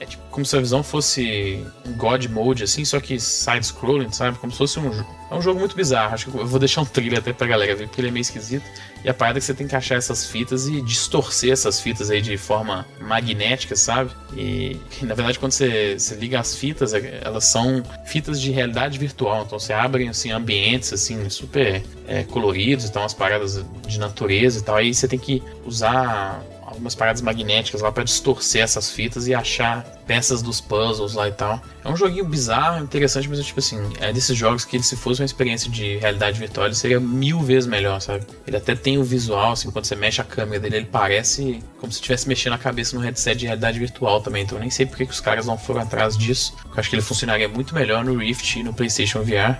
é 0.00 0.06
tipo 0.06 0.22
como 0.30 0.46
se 0.46 0.56
a 0.56 0.60
visão 0.60 0.82
fosse 0.82 1.62
God 1.96 2.24
Mode, 2.26 2.64
assim, 2.64 2.84
só 2.86 2.98
que 2.98 3.20
side-scrolling, 3.20 4.10
sabe? 4.10 4.38
Como 4.38 4.50
se 4.50 4.56
fosse 4.56 4.80
um 4.80 4.90
jogo. 4.90 5.06
É 5.30 5.34
um 5.34 5.42
jogo 5.42 5.60
muito 5.60 5.76
bizarro. 5.76 6.14
Acho 6.14 6.30
que 6.30 6.38
eu 6.38 6.46
vou 6.46 6.58
deixar 6.58 6.80
um 6.80 6.86
trilha 6.86 7.18
até 7.18 7.32
pra 7.32 7.46
galera 7.46 7.76
ver, 7.76 7.86
porque 7.86 8.00
ele 8.00 8.08
é 8.08 8.10
meio 8.10 8.22
esquisito. 8.22 8.64
E 9.04 9.08
a 9.08 9.14
parada 9.14 9.38
é 9.38 9.40
que 9.40 9.44
você 9.44 9.52
tem 9.52 9.68
que 9.68 9.76
achar 9.76 9.96
essas 9.96 10.26
fitas 10.26 10.66
e 10.66 10.80
distorcer 10.80 11.52
essas 11.52 11.80
fitas 11.80 12.10
aí 12.10 12.22
de 12.22 12.36
forma 12.38 12.86
magnética, 13.00 13.76
sabe? 13.76 14.10
E, 14.34 14.80
na 15.02 15.14
verdade, 15.14 15.38
quando 15.38 15.52
você, 15.52 15.98
você 15.98 16.14
liga 16.14 16.40
as 16.40 16.56
fitas, 16.56 16.94
é, 16.94 17.20
elas 17.22 17.44
são 17.44 17.82
fitas 18.06 18.40
de 18.40 18.50
realidade 18.50 18.98
virtual. 18.98 19.44
Então 19.44 19.58
você 19.58 19.74
abre 19.74 20.08
assim, 20.08 20.30
ambientes 20.30 20.94
assim, 20.94 21.28
super 21.28 21.82
é, 22.08 22.22
coloridos, 22.22 22.86
então 22.86 23.04
as 23.04 23.12
paradas 23.12 23.62
de 23.86 23.98
natureza 23.98 24.60
e 24.60 24.62
tal. 24.62 24.76
Aí 24.76 24.94
você 24.94 25.06
tem 25.06 25.18
que 25.18 25.42
usar 25.66 26.42
algumas 26.70 26.94
paradas 26.94 27.20
magnéticas 27.20 27.80
lá 27.80 27.90
para 27.90 28.04
distorcer 28.04 28.62
essas 28.62 28.90
fitas 28.90 29.26
e 29.26 29.34
achar 29.34 29.82
peças 30.06 30.40
dos 30.40 30.60
puzzles 30.60 31.14
lá 31.14 31.28
e 31.28 31.32
tal. 31.32 31.60
É 31.84 31.88
um 31.88 31.96
joguinho 31.96 32.24
bizarro, 32.24 32.82
interessante, 32.82 33.28
mas 33.28 33.44
tipo 33.44 33.58
assim, 33.58 33.78
é 34.00 34.12
desses 34.12 34.36
jogos 34.36 34.64
que 34.64 34.80
se 34.82 34.96
fosse 34.96 35.20
uma 35.20 35.26
experiência 35.26 35.70
de 35.70 35.98
realidade 35.98 36.38
virtual, 36.38 36.66
ele 36.66 36.74
seria 36.74 37.00
mil 37.00 37.40
vezes 37.40 37.68
melhor, 37.68 38.00
sabe? 38.00 38.24
Ele 38.46 38.56
até 38.56 38.74
tem 38.74 38.98
o 38.98 39.04
visual, 39.04 39.52
assim, 39.52 39.70
quando 39.70 39.84
você 39.84 39.96
mexe 39.96 40.20
a 40.20 40.24
câmera 40.24 40.60
dele, 40.60 40.76
ele 40.76 40.86
parece 40.86 41.62
como 41.78 41.92
se 41.92 41.98
estivesse 41.98 42.28
mexendo 42.28 42.52
a 42.52 42.58
cabeça 42.58 42.94
no 42.96 43.02
headset 43.02 43.38
de 43.38 43.46
realidade 43.46 43.78
virtual 43.78 44.20
também. 44.20 44.42
Então 44.42 44.58
eu 44.58 44.62
nem 44.62 44.70
sei 44.70 44.86
porque 44.86 45.06
que 45.06 45.12
os 45.12 45.20
caras 45.20 45.46
não 45.46 45.58
foram 45.58 45.80
atrás 45.80 46.16
disso. 46.16 46.54
Eu 46.64 46.72
acho 46.76 46.90
que 46.90 46.96
ele 46.96 47.02
funcionaria 47.02 47.48
muito 47.48 47.74
melhor 47.74 48.04
no 48.04 48.16
Rift 48.16 48.58
e 48.58 48.62
no 48.62 48.72
PlayStation 48.74 49.22
VR. 49.22 49.58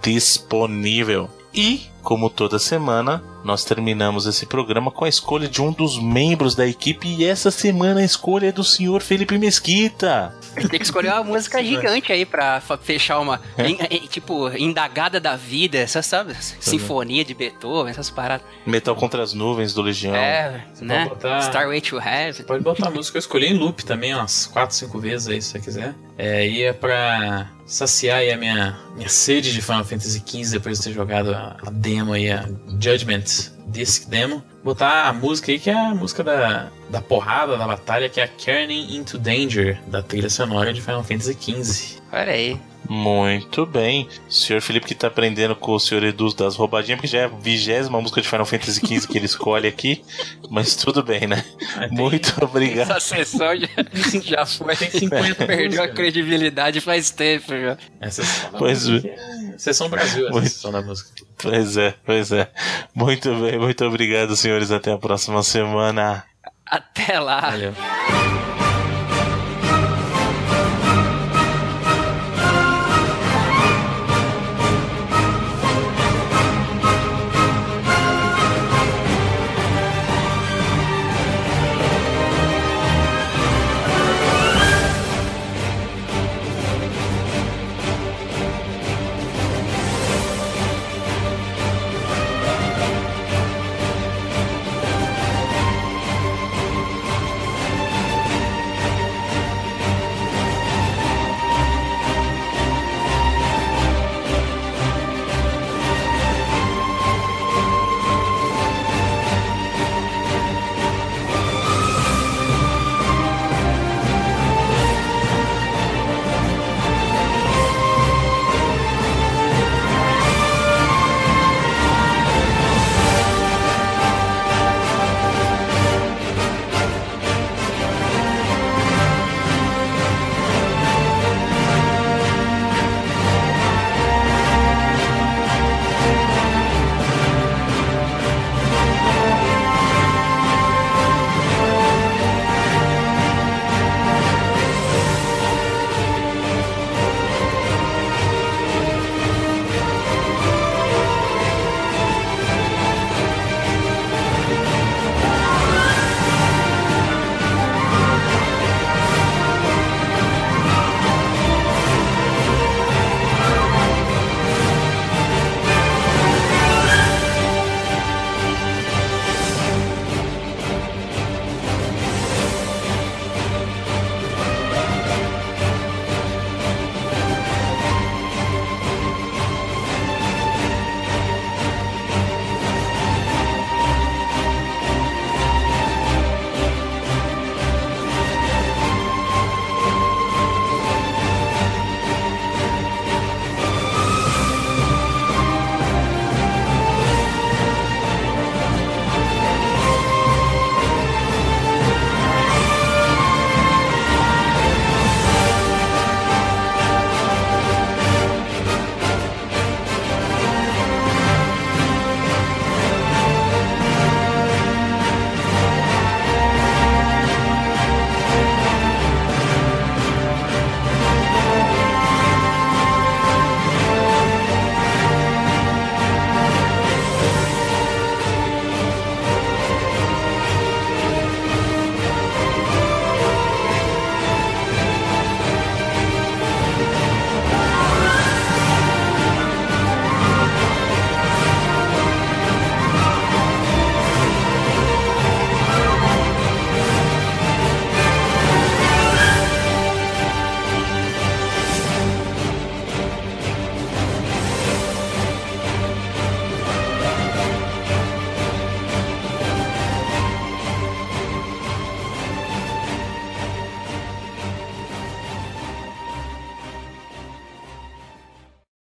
disponível. 0.00 1.28
E, 1.52 1.89
como 2.02 2.30
toda 2.30 2.58
semana, 2.58 3.22
nós 3.44 3.64
terminamos 3.64 4.26
esse 4.26 4.46
programa 4.46 4.90
com 4.90 5.04
a 5.04 5.08
escolha 5.08 5.48
de 5.48 5.62
um 5.62 5.72
dos 5.72 6.00
membros 6.00 6.54
da 6.54 6.66
equipe 6.66 7.08
e 7.08 7.24
essa 7.24 7.50
semana 7.50 8.00
a 8.00 8.04
escolha 8.04 8.48
é 8.48 8.52
do 8.52 8.64
senhor 8.64 9.02
Felipe 9.02 9.38
Mesquita. 9.38 10.34
Tem 10.54 10.78
que 10.78 10.84
escolher 10.84 11.12
uma 11.12 11.22
música 11.22 11.62
gigante 11.62 12.12
aí 12.12 12.26
pra 12.26 12.60
fechar 12.82 13.20
uma, 13.20 13.40
é? 13.56 13.98
tipo, 14.08 14.48
indagada 14.56 15.20
da 15.20 15.36
vida, 15.36 15.78
essa, 15.78 16.02
sabe? 16.02 16.34
Sinfonia 16.60 17.24
de 17.24 17.34
Beethoven, 17.34 17.90
essas 17.90 18.10
paradas. 18.10 18.46
Metal 18.66 18.94
contra 18.96 19.22
as 19.22 19.32
nuvens 19.32 19.72
do 19.72 19.82
Legião. 19.82 20.14
É, 20.14 20.66
você 20.72 20.84
né? 20.84 21.06
Botar... 21.08 21.38
Starway 21.40 21.80
to 21.80 21.98
Heaven. 21.98 22.44
Pode 22.44 22.64
botar 22.64 22.88
a 22.88 22.90
música, 22.90 23.16
eu 23.16 23.20
escolhi 23.20 23.46
em 23.46 23.54
loop 23.54 23.84
também, 23.84 24.14
umas 24.14 24.46
4, 24.46 24.74
5 24.74 24.98
vezes 24.98 25.28
aí, 25.28 25.40
se 25.40 25.50
você 25.50 25.60
quiser. 25.60 25.94
É, 26.18 26.46
e 26.46 26.62
é 26.62 26.72
pra 26.72 27.48
saciar 27.64 28.18
aí 28.18 28.32
a 28.32 28.36
minha, 28.36 28.76
minha 28.96 29.08
sede 29.08 29.52
de 29.52 29.62
Final 29.62 29.84
Fantasy 29.84 30.22
XV 30.26 30.58
depois 30.58 30.78
de 30.78 30.84
ter 30.84 30.92
jogado 30.92 31.32
a, 31.32 31.56
a 31.64 31.70
demo 31.90 32.12
aí, 32.12 32.30
a 32.30 32.48
Disc 33.70 34.08
Demo. 34.08 34.42
Botar 34.62 35.08
a 35.08 35.12
música 35.12 35.50
aí 35.50 35.58
que 35.58 35.70
é 35.70 35.74
a 35.74 35.94
música 35.94 36.22
da, 36.22 36.68
da 36.88 37.00
porrada, 37.00 37.56
da 37.56 37.66
batalha, 37.66 38.08
que 38.08 38.20
é 38.20 38.24
a 38.24 38.28
Turning 38.28 38.96
Into 38.96 39.18
Danger, 39.18 39.80
da 39.86 40.02
trilha 40.02 40.28
sonora 40.28 40.72
de 40.72 40.80
Final 40.80 41.02
Fantasy 41.02 41.36
XV. 41.40 42.00
Olha 42.12 42.32
aí. 42.32 42.60
Muito 42.90 43.64
bem. 43.64 44.08
O 44.28 44.32
senhor 44.32 44.60
Felipe 44.60 44.88
que 44.88 44.96
tá 44.96 45.06
aprendendo 45.06 45.54
com 45.54 45.70
o 45.70 45.78
senhor 45.78 46.02
Edu 46.02 46.34
das 46.34 46.56
roubadinhas, 46.56 46.98
porque 46.98 47.06
já 47.06 47.20
é 47.20 47.24
a 47.26 47.28
vigésima 47.28 48.00
música 48.00 48.20
de 48.20 48.28
Final 48.28 48.44
Fantasy 48.44 48.80
XV 48.84 49.06
que 49.06 49.16
ele 49.16 49.26
escolhe 49.26 49.68
aqui. 49.68 50.02
Mas 50.50 50.74
tudo 50.74 51.00
bem, 51.00 51.28
né? 51.28 51.44
Tem, 51.78 51.88
Muito 51.92 52.34
obrigado. 52.44 52.90
Essa 52.90 52.98
sessão 52.98 53.54
já, 53.56 53.68
já 54.24 54.44
foi. 54.44 54.74
Tem 54.74 54.90
50 54.90 55.46
Perdeu 55.46 55.84
a 55.84 55.88
credibilidade 55.88 56.80
faz 56.80 57.12
tempo 57.12 57.52
já. 57.52 57.78
Essa 58.00 58.24
pois 58.58 58.88
é. 58.88 59.14
Sessão 59.56 59.88
Brasil, 59.88 60.24
essa 60.24 60.32
Muito... 60.32 60.48
sessão 60.48 60.72
da 60.72 60.82
música. 60.82 61.10
Pois 61.38 61.76
é, 61.76 61.94
pois 62.04 62.32
é. 62.32 62.50
Muito 62.92 63.32
bem, 63.36 63.56
muito 63.60 63.84
obrigado, 63.84 64.34
senhores. 64.36 64.70
Até 64.70 64.92
a 64.92 64.98
próxima 64.98 65.42
semana. 65.42 66.24
Até 66.66 67.18
lá. 67.18 67.40
Valeu. 67.40 67.74